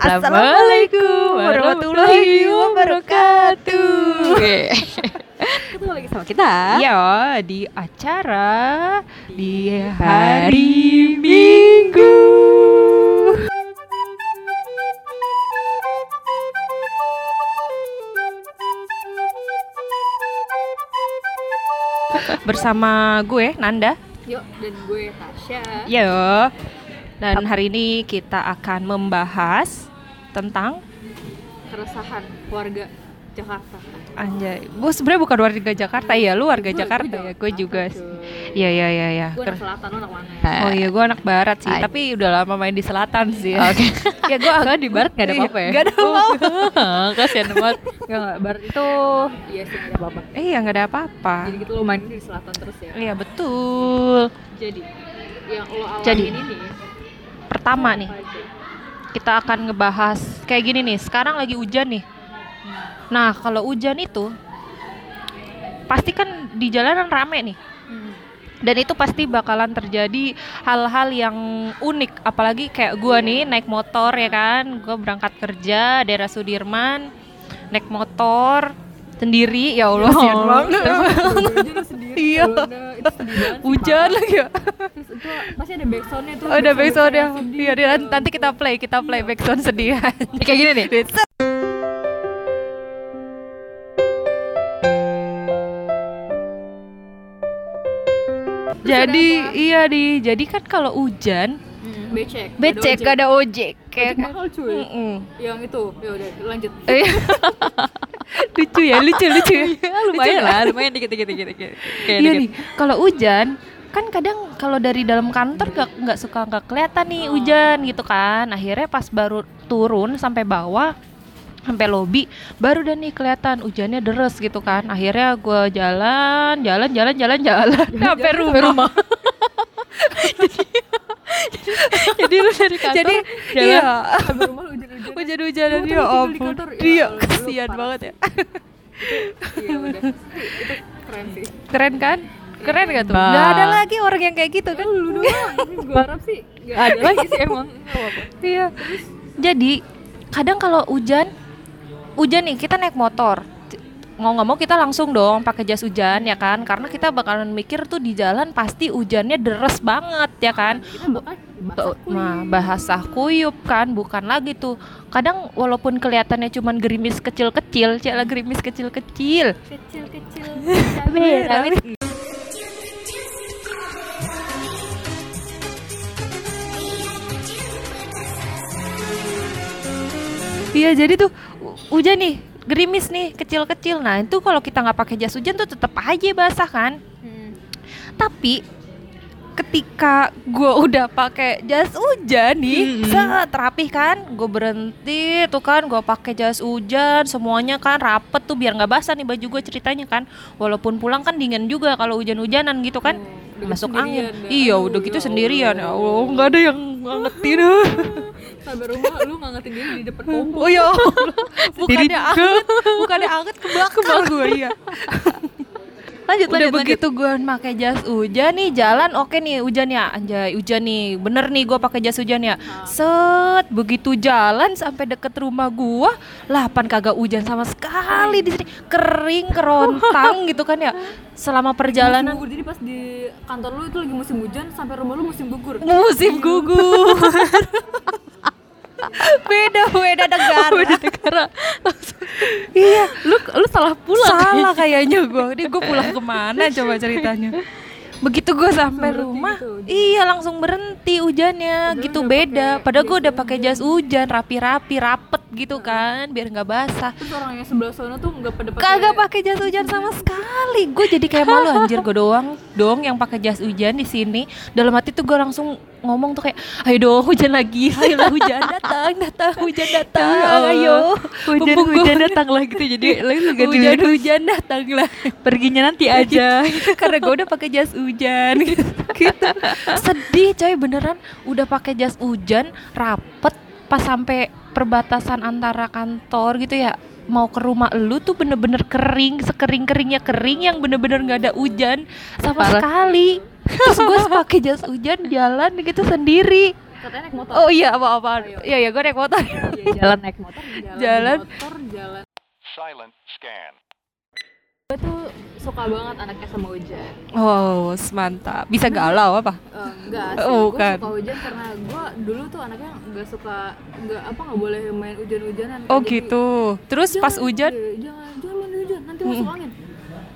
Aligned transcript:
Assalamualaikum 0.00 1.36
warahmatullahi 1.36 2.48
wabarakatuh. 2.48 4.32
Ketemu 5.76 5.92
lagi 5.92 6.08
sama 6.08 6.24
kita. 6.24 6.80
Ya, 6.80 7.36
di 7.44 7.68
acara 7.76 9.04
di 9.28 9.68
hari 9.92 11.20
Minggu. 11.20 12.16
Bersama 22.48 23.20
gue 23.28 23.52
Nanda. 23.60 24.00
Yuk, 24.24 24.40
dan 24.64 24.74
gue 24.88 25.12
Tasya. 25.12 25.60
Yo. 25.84 26.48
Dan 27.20 27.44
hari 27.44 27.68
ini 27.68 28.00
kita 28.08 28.40
akan 28.56 28.88
membahas 28.88 29.89
tentang 30.30 30.80
Keresahan 31.70 32.22
warga 32.50 32.90
Jakarta. 33.30 33.78
Anjay, 34.18 34.66
gue 34.66 34.90
sebenarnya 34.90 35.22
bukan 35.22 35.38
warga 35.38 35.70
Jakarta 35.72 36.12
ya, 36.18 36.34
lu 36.34 36.50
warga 36.50 36.66
Gue- 36.66 36.82
Jakarta 36.82 37.14
gue 37.14 37.30
ya, 37.30 37.32
gue 37.32 37.50
juga. 37.54 37.82
Iya 38.50 38.68
iya 38.68 38.88
iya 38.90 39.08
iya. 39.14 39.28
Gue 39.38 39.46
anak 39.46 39.62
selatan, 39.62 39.86
lu 39.86 39.96
anak 40.02 40.10
mana? 40.10 40.62
Oh 40.66 40.72
iya, 40.74 40.86
gue 40.90 41.02
anak 41.06 41.20
barat 41.22 41.58
sih, 41.62 41.70
Hai. 41.70 41.78
tapi 41.78 42.00
udah 42.18 42.42
lama 42.42 42.54
main 42.58 42.74
di 42.74 42.82
selatan 42.82 43.30
sih. 43.30 43.54
Oke. 43.54 43.86
ya 44.34 44.36
gue 44.36 44.50
agak 44.50 44.82
di 44.82 44.90
barat 44.90 45.14
nggak 45.14 45.26
ada 45.30 45.34
apa-apa 45.38 45.58
ya? 45.62 45.70
Gak 45.70 45.82
ada 45.86 45.92
apa-apa. 45.94 46.48
Kasian 47.22 47.46
banget. 47.54 47.76
Enggak, 47.86 48.18
enggak, 48.18 48.38
barat 48.42 48.62
itu 48.66 48.88
iya 49.46 49.62
sih 49.62 49.76
enggak 49.78 49.86
ada 49.86 49.98
apa-apa. 50.02 50.20
Eh 50.34 50.42
iya 50.42 50.56
nggak 50.58 50.74
ada 50.74 50.84
apa-apa. 50.90 51.36
Jadi 51.46 51.56
gitu 51.62 51.72
lo 51.78 51.82
main 51.86 52.02
di 52.02 52.18
selatan 52.18 52.52
terus 52.58 52.76
ya. 52.82 52.92
Iya 52.98 53.12
betul. 53.14 54.20
Jadi 54.58 54.80
yang 55.46 55.66
lo 55.70 55.84
awalin 55.86 56.02
Jadi, 56.02 56.22
ini 56.28 56.42
Pertama 57.46 57.94
apa 57.94 57.98
nih, 57.98 58.08
aja? 58.10 58.40
Kita 59.10 59.42
akan 59.42 59.70
ngebahas 59.70 60.20
kayak 60.46 60.62
gini 60.66 60.80
nih. 60.94 60.98
Sekarang 60.98 61.38
lagi 61.38 61.54
hujan 61.58 61.86
nih. 61.90 62.04
Nah 63.10 63.34
kalau 63.34 63.66
hujan 63.66 63.98
itu, 63.98 64.30
pasti 65.90 66.14
kan 66.14 66.50
di 66.54 66.70
jalanan 66.70 67.10
rame 67.10 67.38
nih. 67.52 67.58
Hmm. 67.90 68.14
dan 68.62 68.76
itu 68.78 68.94
pasti 68.94 69.26
bakalan 69.26 69.74
terjadi 69.74 70.36
hal-hal 70.62 71.08
yang 71.10 71.36
unik 71.82 72.22
apalagi 72.22 72.70
kayak 72.70 73.02
gua 73.02 73.18
nih 73.18 73.42
naik 73.48 73.66
motor 73.66 74.14
ya 74.14 74.30
kan 74.30 74.78
gua 74.84 74.94
berangkat 74.94 75.32
kerja 75.40 76.06
daerah 76.06 76.30
Sudirman 76.30 77.10
naik 77.72 77.90
motor 77.90 78.70
sendiri 79.20 79.76
ya 79.76 79.86
Allah 79.88 80.10
Oh, 80.10 80.44
banget. 80.46 80.80
Iya. 82.20 82.44
Hujan 83.62 84.08
lagi 84.10 84.34
ya 84.36 84.46
Terus 84.50 85.08
itu 85.08 85.28
pasti 85.56 85.72
ada 85.72 85.86
backsoundnya 85.86 86.34
tuh. 86.36 86.46
oh, 86.46 86.52
ada 86.52 86.70
backsound 86.74 87.12
ya 87.12 87.18
yang 87.18 87.32
iya 87.54 87.72
dia- 87.72 87.96
nanti 88.02 88.28
kita 88.28 88.52
play 88.52 88.76
kita 88.76 89.00
play 89.00 89.22
backsound 89.22 89.60
sedih 89.62 89.96
Kayak 90.44 90.58
gini 90.58 90.72
nih. 90.74 90.86
jadi 98.82 99.26
iya 99.52 99.80
di 99.86 100.20
jadi 100.20 100.44
kan 100.48 100.62
kalau 100.64 100.92
hujan 100.94 101.60
Hmm, 101.80 102.12
becek. 102.12 102.52
becek 102.60 103.00
Ada 103.00 103.02
gak 103.02 103.14
ada 103.16 103.26
ojek 103.30 103.72
ojek. 103.72 103.74
kayak 103.88 104.12
Ojek 104.12 104.20
mahal 104.22 104.46
cuy. 104.52 104.68
Mm-mm. 104.84 105.12
Yang 105.40 105.58
itu, 105.64 105.82
ya 105.96 106.10
udah 106.12 106.28
lanjut. 106.44 106.72
Lucu 108.50 108.82
ya 108.82 108.98
lucu 108.98 109.26
lucu 109.26 109.54
ya 109.80 109.98
lumayan 110.04 110.40
lah, 110.40 110.60
lumayan 110.66 110.90
dikit 110.90 111.08
dikit 111.08 111.26
dikit 111.26 111.46
dikit. 111.48 111.70
Kayak 112.04 112.18
Iya 112.18 112.30
dikit. 112.30 112.40
nih, 112.40 112.48
kalau 112.74 112.96
hujan 112.98 113.46
kan 113.90 114.04
kadang 114.06 114.38
kalau 114.54 114.78
dari 114.78 115.02
dalam 115.02 115.28
kantor 115.28 115.66
gak 115.72 115.90
nggak 115.98 116.14
suka 116.16 116.46
nggak 116.46 116.64
kelihatan 116.64 117.04
nih 117.06 117.22
Oh. 117.24 117.30
hujan 117.34 117.76
gitu 117.82 118.02
kan. 118.02 118.46
Akhirnya 118.48 118.86
pas 118.86 119.06
baru 119.06 119.40
turun 119.66 120.14
sampai 120.14 120.42
bawah 120.42 120.94
sampai 121.60 121.84
lobi 121.86 122.24
baru 122.56 122.80
dan 122.80 122.98
nih 122.98 123.12
kelihatan 123.12 123.60
hujannya 123.60 123.98
deres 123.98 124.36
gitu 124.36 124.60
kan. 124.60 124.86
Akhirnya 124.86 125.34
gua 125.34 125.66
jalan, 125.66 126.60
jalan, 126.60 126.88
jalan, 126.88 127.14
jalan, 127.14 127.40
jalan 127.40 127.88
sampai 128.00 128.30
rumah. 128.32 128.90
Jadi 132.16 132.36
lu 132.36 132.50
dari 132.50 132.76
kantor 132.76 132.96
Jadi 132.96 133.14
jalan. 133.54 133.64
iya, 133.64 133.90
Sampai 134.20 134.46
rumah. 134.46 134.64
Hujan-hujanan 135.00 135.82
ya 135.86 136.04
ampun. 136.04 136.54
ya 136.54 136.66
Iya, 136.80 137.06
kasihan 137.18 137.68
parah 137.68 137.78
banget 137.78 138.00
ya. 138.00 138.12
Iya 139.60 139.76
udah. 139.80 140.02
Itu 140.02 140.74
keren 141.08 141.26
sih. 141.32 141.44
Keren 141.72 141.94
kan? 141.96 142.18
Keren 142.60 142.86
gak 142.92 143.04
tuh? 143.08 143.14
Bah. 143.16 143.32
Gak 143.32 143.48
ada 143.56 143.64
lagi 143.80 143.96
orang 144.04 144.20
yang 144.20 144.34
kayak 144.36 144.50
gitu 144.52 144.70
kan? 144.76 144.86
Lu 144.86 145.10
doang. 145.16 145.54
Gue 145.80 145.96
harap 145.96 146.20
sih 146.28 146.38
gak 146.68 146.76
ada 146.76 146.98
lagi 147.00 147.26
sih 147.26 147.40
emang. 147.40 147.66
Nggak. 147.88 148.12
Iya. 148.44 148.66
Jadi 149.40 149.72
kadang 150.28 150.58
kalau 150.60 150.84
hujan, 150.84 151.32
hujan 152.14 152.44
nih 152.44 152.56
kita 152.60 152.76
naik 152.76 152.92
motor, 152.92 153.40
mau 154.20 154.36
nggak 154.36 154.46
mau 154.46 154.58
kita 154.60 154.76
langsung 154.76 155.16
dong 155.16 155.40
pakai 155.40 155.64
jas 155.64 155.80
hujan 155.80 156.28
ya 156.28 156.36
kan? 156.36 156.60
Karena 156.68 156.92
kita 156.92 157.08
bakalan 157.08 157.48
mikir 157.56 157.88
tuh 157.88 157.96
di 157.96 158.12
jalan 158.12 158.52
pasti 158.52 158.92
hujannya 158.92 159.40
deres 159.40 159.80
banget 159.80 160.30
ya 160.44 160.52
kan? 160.52 160.84
Kita 160.84 161.08
bakal 161.62 161.92
Ba- 161.92 161.98
Nah, 162.10 162.36
bahasa 162.44 162.96
kuyup 163.06 163.54
kan, 163.62 163.92
bukan 163.92 164.24
lagi 164.24 164.52
tuh. 164.54 164.80
Kadang 165.08 165.52
walaupun 165.54 165.96
kelihatannya 165.96 166.48
cuman 166.50 166.76
gerimis 166.76 167.18
kecil-kecil, 167.18 168.00
cila 168.00 168.24
gerimis 168.24 168.58
kecil-kecil. 168.58 169.52
kecil-kecil. 169.54 170.48
Iya 180.70 180.94
jadi 180.94 181.18
tuh 181.18 181.30
hu- 181.58 181.74
hujan 181.90 182.14
nih 182.16 182.34
gerimis 182.64 183.10
nih 183.10 183.34
kecil-kecil. 183.34 183.98
Nah 183.98 184.22
itu 184.22 184.38
kalau 184.38 184.62
kita 184.62 184.78
nggak 184.80 184.94
pakai 184.96 185.16
jas 185.18 185.34
hujan 185.34 185.58
tuh 185.58 185.66
tetap 185.66 185.90
aja 185.98 186.30
basah 186.30 186.70
kan. 186.70 186.92
Hmm. 187.20 187.50
Tapi 188.14 188.62
ketika 189.60 190.32
gue 190.48 190.72
udah 190.88 191.04
pakai 191.06 191.60
jas 191.68 191.92
hujan 191.92 192.56
nih, 192.56 193.04
Mm-mm. 193.04 193.12
set 193.12 193.52
rapih 193.52 193.92
kan, 193.92 194.16
gue 194.32 194.48
berhenti 194.48 195.44
tuh 195.52 195.60
kan, 195.60 195.84
gue 195.84 196.00
pakai 196.00 196.32
jas 196.32 196.64
hujan, 196.64 197.28
semuanya 197.28 197.76
kan 197.76 198.00
rapet 198.00 198.40
tuh 198.48 198.56
biar 198.56 198.72
nggak 198.72 198.88
basah 198.88 199.12
nih 199.12 199.28
baju 199.28 199.46
gue 199.58 199.62
ceritanya 199.68 200.08
kan. 200.08 200.24
Walaupun 200.56 200.96
pulang 200.96 201.20
kan 201.20 201.36
dingin 201.36 201.68
juga 201.68 201.92
kalau 202.00 202.16
hujan-hujanan 202.16 202.80
gitu 202.80 203.04
kan, 203.04 203.20
Oh, 203.60 203.68
masuk 203.68 203.92
angin. 203.92 204.32
dah. 204.32 204.48
Iya 204.48 204.80
Aduh, 204.80 204.88
udah 204.88 204.98
gitu 205.04 205.16
ya 205.20 205.24
sendirian 205.28 205.76
ya 205.76 205.92
Allah. 205.92 206.24
Nggak 206.32 206.46
ada 206.48 206.60
yang 206.72 206.78
ngangetin. 207.04 207.60
Sampai 208.64 208.86
rumah 208.88 209.12
lu 209.28 209.34
ngangetin 209.36 209.72
diri 209.76 209.90
di 210.00 210.04
depan 210.08 210.24
kompor. 210.24 210.58
oh 210.64 210.68
ya 210.72 210.84
Allah, 210.88 211.12
bukannya 211.76 212.20
anget, 212.24 212.64
bukannya 213.04 213.28
anget 213.28 213.56
kebakar 213.60 214.20
gue 214.28 214.44
iya. 214.56 214.70
Lanjut 216.30 216.46
Udah 216.46 216.54
lanjut 216.54 216.70
lanjut. 216.70 216.86
begitu 216.86 217.06
gue 217.10 217.30
pakai 217.42 217.72
jas 217.74 217.98
hujan 218.06 218.52
nih 218.54 218.68
jalan 218.70 219.10
oke 219.18 219.34
nih 219.34 219.58
hujan 219.58 219.88
ya. 219.90 220.04
Anjay 220.14 220.54
hujan 220.54 220.82
nih. 220.86 221.18
Bener 221.18 221.50
nih 221.50 221.64
gue 221.66 221.78
pakai 221.82 221.98
jas 221.98 222.22
hujan 222.22 222.38
ya. 222.38 222.54
Set 222.86 223.66
begitu 223.74 224.14
jalan 224.14 224.78
sampai 224.78 225.10
deket 225.10 225.34
rumah 225.42 225.66
gua 225.66 226.14
lapan 226.46 226.86
kagak 226.86 227.18
hujan 227.18 227.42
sama 227.42 227.66
sekali 227.66 228.46
di 228.46 228.50
sini. 228.54 228.66
Kering 228.86 229.50
kerontang 229.50 230.34
gitu 230.54 230.62
kan 230.62 230.78
ya. 230.78 230.94
Selama 231.34 231.74
Musim 231.74 231.80
perjalanan 231.82 232.38
gugur. 232.38 232.46
Jadi 232.46 232.62
pas 232.62 232.78
di 232.78 232.98
kantor 233.42 233.70
lu 233.74 233.82
itu 233.90 233.98
lagi 233.98 234.14
musim 234.14 234.36
hujan 234.38 234.66
sampai 234.70 234.94
rumah 235.02 235.14
lu 235.18 235.24
musim 235.34 235.50
gugur. 235.50 235.82
musim 235.82 236.38
gugur 236.38 237.18
beda 239.50 239.82
beda 239.90 240.24
negara. 240.28 240.72
Beda 240.76 240.96
negara. 241.00 241.44
iya 242.76 243.04
Lu 243.24 243.36
lu 243.36 243.66
salah 243.72 243.94
pulang. 243.96 244.28
salah 244.28 244.72
kayaknya 244.76 245.24
gue 245.26 245.44
ini 245.56 245.64
gue 245.66 245.82
pulang 245.82 246.08
ke 246.12 246.20
mana 246.22 246.68
coba 246.68 246.92
ceritanya? 247.00 247.50
Begitu 248.20 248.52
gue 248.52 248.70
sampai 248.76 249.16
rumah 249.16 249.56
gitu 249.56 249.80
iya 249.88 250.28
langsung 250.28 250.60
berhenti 250.60 251.24
hujannya. 251.24 251.96
Gitu 251.98 252.20
beda. 252.20 252.80
pakai 252.80 252.84
padahal 252.84 253.04
gue 253.08 253.18
udah 253.28 253.34
pakai 253.34 253.56
jas 253.60 253.80
hujan 253.80 254.28
rapi-rapi 254.28 254.96
rapet 255.00 255.39
gitu 255.50 255.82
kan 255.82 256.30
biar 256.30 256.46
nggak 256.46 256.68
basah. 256.68 257.10
Terus 257.18 257.32
orang 257.34 257.58
yang 257.58 257.66
sebelah 257.66 257.90
sana 257.90 258.14
tuh 258.16 258.30
nggak 258.30 258.52
pada 258.54 258.68
pakai 258.70 258.84
kagak 258.86 259.14
pakai 259.18 259.40
jas 259.42 259.58
hujan 259.58 259.86
sama 259.86 260.10
sekali. 260.14 260.82
Gue 260.94 261.06
jadi 261.10 261.26
kayak 261.26 261.46
malu 261.46 261.68
anjir 261.74 261.98
gue 261.98 262.14
doang 262.14 262.54
dong 262.78 263.02
yang 263.02 263.18
pakai 263.18 263.42
jas 263.42 263.58
hujan 263.58 263.98
di 263.98 264.06
sini. 264.06 264.46
Dalam 264.70 264.94
hati 264.94 265.10
tuh 265.10 265.26
gue 265.26 265.34
langsung 265.34 265.74
ngomong 266.00 266.32
tuh 266.32 266.48
kayak 266.48 266.56
ayo 266.86 266.96
dong 267.02 267.22
hujan 267.26 267.50
lagi. 267.50 267.90
Ayolah 268.00 268.30
hujan. 268.30 268.60
Datang 268.62 269.12
datang 269.18 269.52
hujan 269.58 269.88
datang. 269.90 270.30
Ayo 270.70 270.96
hujan 271.44 271.58
Mumpung 271.66 271.86
gua- 271.90 271.94
hujan 271.98 272.16
datang 272.30 272.46
lah 272.46 272.62
gitu. 272.64 272.84
Jadi 272.86 273.08
lagi 273.18 273.40
ganti 273.50 273.64
hujan 273.66 273.98
hujan 274.06 274.40
datanglah 274.46 275.08
perginya 275.42 275.82
nanti 275.90 276.06
aja. 276.06 276.62
karena 277.00 277.18
gue 277.18 277.32
udah 277.42 277.48
pakai 277.50 277.68
jas 277.68 277.90
hujan. 277.90 278.54
Gitu. 278.62 278.84
sedih 279.98 280.54
coy 280.54 280.74
beneran. 280.78 281.18
Udah 281.42 281.66
pakai 281.66 281.98
jas 281.98 282.14
hujan 282.22 282.70
rapet. 282.94 283.52
Pas 283.90 283.98
sampai 283.98 284.59
perbatasan 284.70 285.42
antara 285.42 285.86
kantor 285.86 286.58
gitu 286.62 286.78
ya 286.78 286.94
mau 287.30 287.46
ke 287.46 287.62
rumah 287.62 287.90
lu 287.94 288.18
tuh 288.18 288.34
bener-bener 288.34 288.82
kering 288.86 289.38
sekering 289.42 289.86
keringnya 289.86 290.18
kering 290.18 290.66
yang 290.66 290.76
bener-bener 290.82 291.22
nggak 291.22 291.38
ada 291.46 291.52
hujan 291.54 292.02
sama 292.42 292.66
Parah. 292.66 292.82
sekali 292.82 293.38
terus 293.66 293.98
gue 293.98 294.18
pakai 294.42 294.58
jas 294.58 294.82
hujan 294.82 295.30
jalan 295.30 295.70
gitu 295.78 296.02
sendiri 296.02 296.74
katanya 297.00 297.32
naik 297.32 297.34
motor 297.34 297.52
Oh 297.56 297.68
iya 297.72 297.96
apa-apa. 297.96 298.44
Iya 298.60 298.76
ya 298.76 298.88
gue 298.92 299.02
naik 299.08 299.16
motor. 299.16 299.40
Iya, 299.40 300.04
jalan 300.04 300.18
naik 300.20 300.36
motor 300.36 300.60
jalan, 300.60 300.84
di 300.84 301.00
Jalan. 301.04 301.38
motor 301.40 301.74
jalan 301.88 302.22
Silent 302.76 303.14
scan. 303.32 303.72
Gue 304.90 304.98
tuh 304.98 305.22
suka 305.62 305.86
banget 305.86 306.18
anaknya 306.18 306.50
sama 306.50 306.74
hujan 306.74 307.14
Oh 307.30 307.94
mantap. 308.10 308.66
Bisa 308.66 308.90
galau 308.90 309.38
apa? 309.38 309.54
Eh, 309.70 309.90
enggak 310.02 310.34
sih, 310.34 310.42
Oh, 310.42 310.74
gue 310.74 310.82
suka 310.98 311.10
hujan 311.14 311.36
karena 311.38 311.66
gue 311.78 312.04
dulu 312.26 312.42
tuh 312.50 312.58
anaknya 312.58 312.90
nggak 313.06 313.26
suka 313.30 313.78
nggak 313.78 314.22
apa 314.34 314.40
nggak 314.42 314.58
boleh 314.58 314.82
main 314.90 315.14
hujan-hujanan 315.14 315.86
Oh 315.86 316.02
Jadi, 316.02 316.10
gitu. 316.10 316.74
Terus 316.90 317.14
pas 317.22 317.30
"Jangan, 317.30 317.46
hujan? 317.46 317.70
iya, 317.70 318.02
jangan 318.02 318.34
jangan 318.42 318.56
main 318.58 318.74
hujan 318.74 319.00
nanti 319.06 319.22
masuk 319.22 319.46
angin 319.46 319.70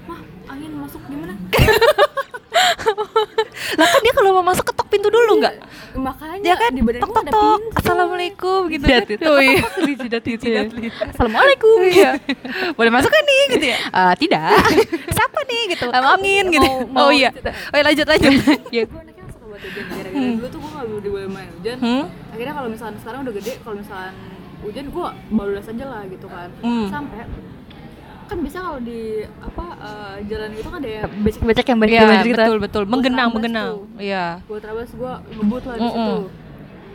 mah 0.07 0.21
angin 0.47 0.71
masuk 0.79 1.03
gimana 1.11 1.35
Lah 3.75 3.87
kan 3.87 4.01
dia 4.01 4.13
kalau 4.13 4.31
mau 4.33 4.45
masuk 4.45 4.65
ketok 4.65 4.87
pintu 4.89 5.09
dulu 5.09 5.39
nggak? 5.39 5.55
makanya 5.95 6.43
Ya 6.43 6.55
kan? 6.59 6.71
di 6.71 6.83
badan 6.83 7.01
Tok 7.01 7.11
tok 7.11 7.23
ada 7.23 7.31
tok. 7.31 7.61
Assalamualaikum 7.75 8.61
gitu. 8.67 8.85
Jidat 8.85 9.05
kan. 9.05 9.15
itu. 9.15 9.33
Iya. 9.39 9.61
Jidat 9.97 10.25
itu. 10.27 10.45
Jidat. 10.45 10.67
Assalamualaikum. 11.11 11.77
Iya. 11.83 12.11
Boleh 12.79 12.91
masuk 12.91 13.11
kan 13.11 13.23
nih 13.23 13.43
gitu 13.53 13.67
ya? 13.69 13.79
Ah, 13.91 14.13
tidak. 14.13 14.43
Siapa 15.17 15.39
nih 15.45 15.63
gitu? 15.71 15.87
Angin 15.89 16.45
gitu. 16.51 16.69
Oh 16.93 17.11
iya. 17.11 17.31
Oh 17.71 17.77
iya, 17.77 17.85
lanjut 17.85 18.07
lanjut. 18.07 18.33
Ya, 18.69 18.83
hujan 19.55 19.87
gara-gara 19.89 20.11
dulu 20.35 20.47
tuh 20.51 20.59
gue 20.61 20.71
nggak 20.71 20.87
boleh 21.09 21.29
main 21.31 21.49
hujan 21.49 21.77
Hmm? 21.79 22.05
akhirnya 22.29 22.55
kalau 22.55 22.69
misalnya 22.69 22.99
sekarang 23.01 23.21
udah 23.25 23.33
gede 23.33 23.53
kalau 23.63 23.77
misalnya 23.79 24.13
hujan 24.61 24.87
gue 24.91 25.09
bablas 25.31 25.67
aja 25.67 25.85
lah 25.85 26.03
gitu 26.05 26.27
kan 26.27 26.49
Hmm. 26.61 26.87
sampai 26.91 27.25
kan 28.25 28.39
bisa 28.41 28.59
kalau 28.59 28.79
di 28.79 29.01
apa 29.39 29.65
eh, 29.77 30.15
jalan 30.27 30.51
itu 30.51 30.65
kan 30.65 30.79
ada 30.79 30.91
ya 30.91 31.03
becek-becek 31.07 31.67
yang 31.67 31.79
Iya, 31.79 32.01
banjir 32.03 32.25
gitu. 32.27 32.39
betul 32.39 32.59
betul. 32.59 32.83
Menggenang 32.85 33.29
menggenang. 33.31 33.71
Iya. 33.97 34.41
gue 34.43 34.59
terabas 34.59 34.91
gue 34.91 35.13
ngebut 35.31 35.63
lah 35.65 35.75
di 35.75 35.87
situ 35.87 36.17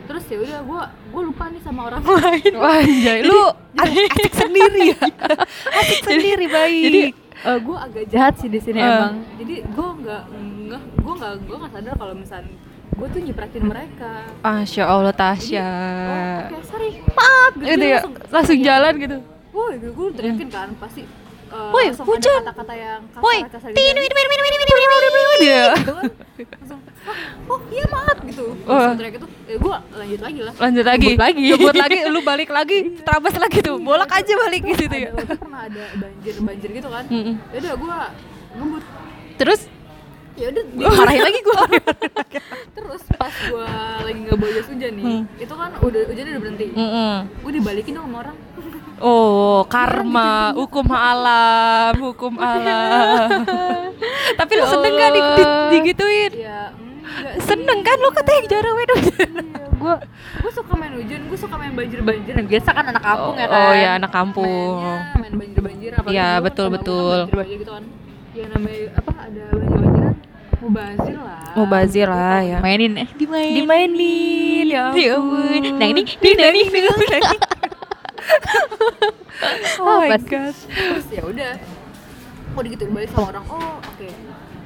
terus 0.02 0.24
ya 0.26 0.38
udah 0.38 0.58
gue 0.60 0.80
gue 1.06 1.22
lupa 1.22 1.44
nih 1.46 1.62
sama 1.62 1.80
orang 1.86 2.02
lain 2.18 2.52
Wah, 2.56 2.78
anjay. 2.78 3.18
Lu 3.22 3.40
asik 3.76 4.32
sendiri 4.32 4.82
ya. 4.90 5.00
Asik 5.78 6.00
sendiri 6.02 6.46
baik. 6.46 6.82
jadi 6.82 7.02
gue 7.40 7.76
agak 7.78 8.04
jahat 8.10 8.34
sih 8.36 8.46
di 8.46 8.58
sini 8.58 8.76
Eh. 8.76 8.84
emang 8.84 9.22
jadi 9.36 9.54
gue 9.64 9.88
nggak 9.96 10.22
nggak 10.66 10.82
gue 10.98 11.14
nggak 11.14 11.32
gue 11.40 11.56
nggak 11.56 11.72
sadar 11.72 11.94
kalau 11.94 12.12
misalnya 12.12 12.52
gue 12.90 13.06
tuh 13.06 13.20
nyipratin 13.22 13.64
mereka 13.64 14.12
Masya 14.40 14.84
Allah 14.84 15.14
Tasya. 15.14 15.68
oh, 16.04 16.38
oke 16.50 16.58
sorry 16.66 16.90
maaf 17.08 17.52
gitu, 17.54 17.64
Gitu 17.70 17.80
ya, 17.80 17.96
langsung, 17.96 18.14
langsung 18.28 18.58
jalan 18.60 18.92
gitu. 18.98 19.16
Woi, 19.50 19.72
gue 19.78 20.08
teriakin 20.12 20.48
kan 20.48 20.68
pasti 20.76 21.02
uh, 21.50 21.70
Woi, 21.74 21.86
hujan. 21.92 22.40
Kata-kata 22.46 22.74
yang 22.74 23.00
Woi, 23.18 23.38
tinu 23.74 24.00
itu 24.00 24.14
minum 24.14 24.30
minum 24.30 24.44
minum 24.46 24.58
minum 24.60 25.12
minum 25.14 25.34
gitu 25.40 25.92
kan. 25.92 26.04
Langsung, 26.40 26.80
oh, 27.50 27.52
oh 27.52 27.60
iya 27.68 27.84
maaf 27.90 28.18
gitu. 28.24 28.44
Langsung 28.64 28.96
teriak 28.96 29.14
eh, 29.14 29.20
itu, 29.20 29.28
ya 29.44 29.56
gue 29.60 29.76
lanjut 29.98 30.20
lagi 30.24 30.40
lah. 30.40 30.54
Lanjut 30.56 30.84
lagi. 30.86 31.08
Buat 31.14 31.20
lagi. 31.26 31.46
Buat 31.62 31.76
lagi, 31.76 31.98
lu 32.08 32.20
balik 32.24 32.50
lagi, 32.50 32.78
iya. 32.80 33.02
terabas 33.04 33.34
lagi 33.36 33.58
tuh. 33.60 33.76
Iya. 33.76 33.84
Bolak 33.84 34.10
aja 34.14 34.32
balik 34.48 34.62
gitu 34.64 34.84
ya. 34.88 35.10
pernah 35.12 35.60
ada 35.68 35.84
banjir-banjir 35.98 36.70
gitu 36.72 36.88
kan. 36.88 37.04
Ya 37.10 37.58
udah 37.60 37.72
gue 37.76 37.96
ngebut. 38.56 38.84
Terus 39.40 39.60
ya 40.40 40.46
udah 40.48 40.64
marahin 40.96 41.20
lagi 41.20 41.40
gue 41.44 41.62
terus 42.76 43.02
pas 43.12 43.34
gue 43.34 43.66
lagi 44.08 44.20
nggak 44.24 44.38
bojas 44.40 44.66
hujan 44.72 44.92
nih 44.96 45.04
hmm. 45.04 45.22
itu 45.36 45.52
kan 45.52 45.70
udah 45.84 46.00
hujan 46.08 46.24
udah 46.32 46.40
berhenti 46.40 46.66
mm 46.72 46.88
-hmm. 46.88 47.16
gue 47.44 47.52
dibalikin 47.60 47.92
dong 47.92 48.08
sama 48.08 48.16
orang 48.24 48.36
Oh, 49.00 49.64
karma, 49.64 50.52
hukum 50.52 50.84
alam, 50.92 51.96
hukum 51.96 52.36
alam. 52.36 53.48
Tapi 54.38 54.52
lu 54.60 54.64
seneng 54.68 54.92
gak 54.92 55.10
di, 55.16 55.20
di, 55.20 55.44
digituin? 55.72 56.32
Ya 56.36 56.68
enggak. 57.10 57.34
Seneng 57.42 57.78
kan 57.80 57.96
lu 57.96 58.08
katanya 58.12 58.40
jarang 58.48 58.74
main 58.76 58.90
hujan. 58.96 59.30
Iya, 59.40 59.64
gue 59.76 59.94
gue 60.40 60.52
suka 60.52 60.72
main 60.76 60.92
hujan, 60.94 61.20
gue 61.26 61.38
suka 61.38 61.54
main 61.56 61.72
banjir 61.74 62.00
banjir. 62.00 62.34
Biasa 62.44 62.68
kan 62.70 62.84
anak 62.86 63.02
kampung 63.02 63.34
ya 63.36 63.46
Oh, 63.46 63.50
kan. 63.50 63.60
oh 63.60 63.72
ya 63.74 63.90
anak 63.96 64.10
kampung. 64.12 64.76
Mainnya 64.80 65.16
main 65.16 65.34
banjir 65.36 65.60
banjir 65.64 65.90
apa 65.96 66.06
Iya, 66.12 66.28
betul, 66.40 66.66
betul. 66.70 67.18
banjir 67.28 67.36
banjir 67.36 67.56
gitu 67.60 67.72
kan. 67.72 67.84
Ya 68.30 68.44
namanya 68.46 68.84
apa 68.94 69.12
ada 69.16 69.44
banjir 69.50 69.78
banjiran 69.80 70.14
mubazir 70.60 71.16
lah. 71.18 71.40
Mubazir 71.56 72.08
lah 72.08 72.38
ya. 72.44 72.58
Mainin 72.60 72.92
eh 73.00 73.08
dimainin. 73.16 73.56
Dimainin 73.64 74.66
ya 74.68 74.84
Ya 74.92 75.16
ampun. 75.16 75.62
Nah, 75.80 75.86
ini 75.88 76.02
ini 76.04 76.60
ini. 76.68 76.80
Oh 79.80 79.98
my 79.98 80.18
god. 80.20 80.54
Terus 80.54 81.06
ya 81.08 81.22
udah. 81.22 81.52
Kok 82.50 82.62
digituin 82.62 82.90
balik 82.90 83.10
sama 83.10 83.26
orang. 83.30 83.44
Oh, 83.46 83.78
oke. 83.78 84.08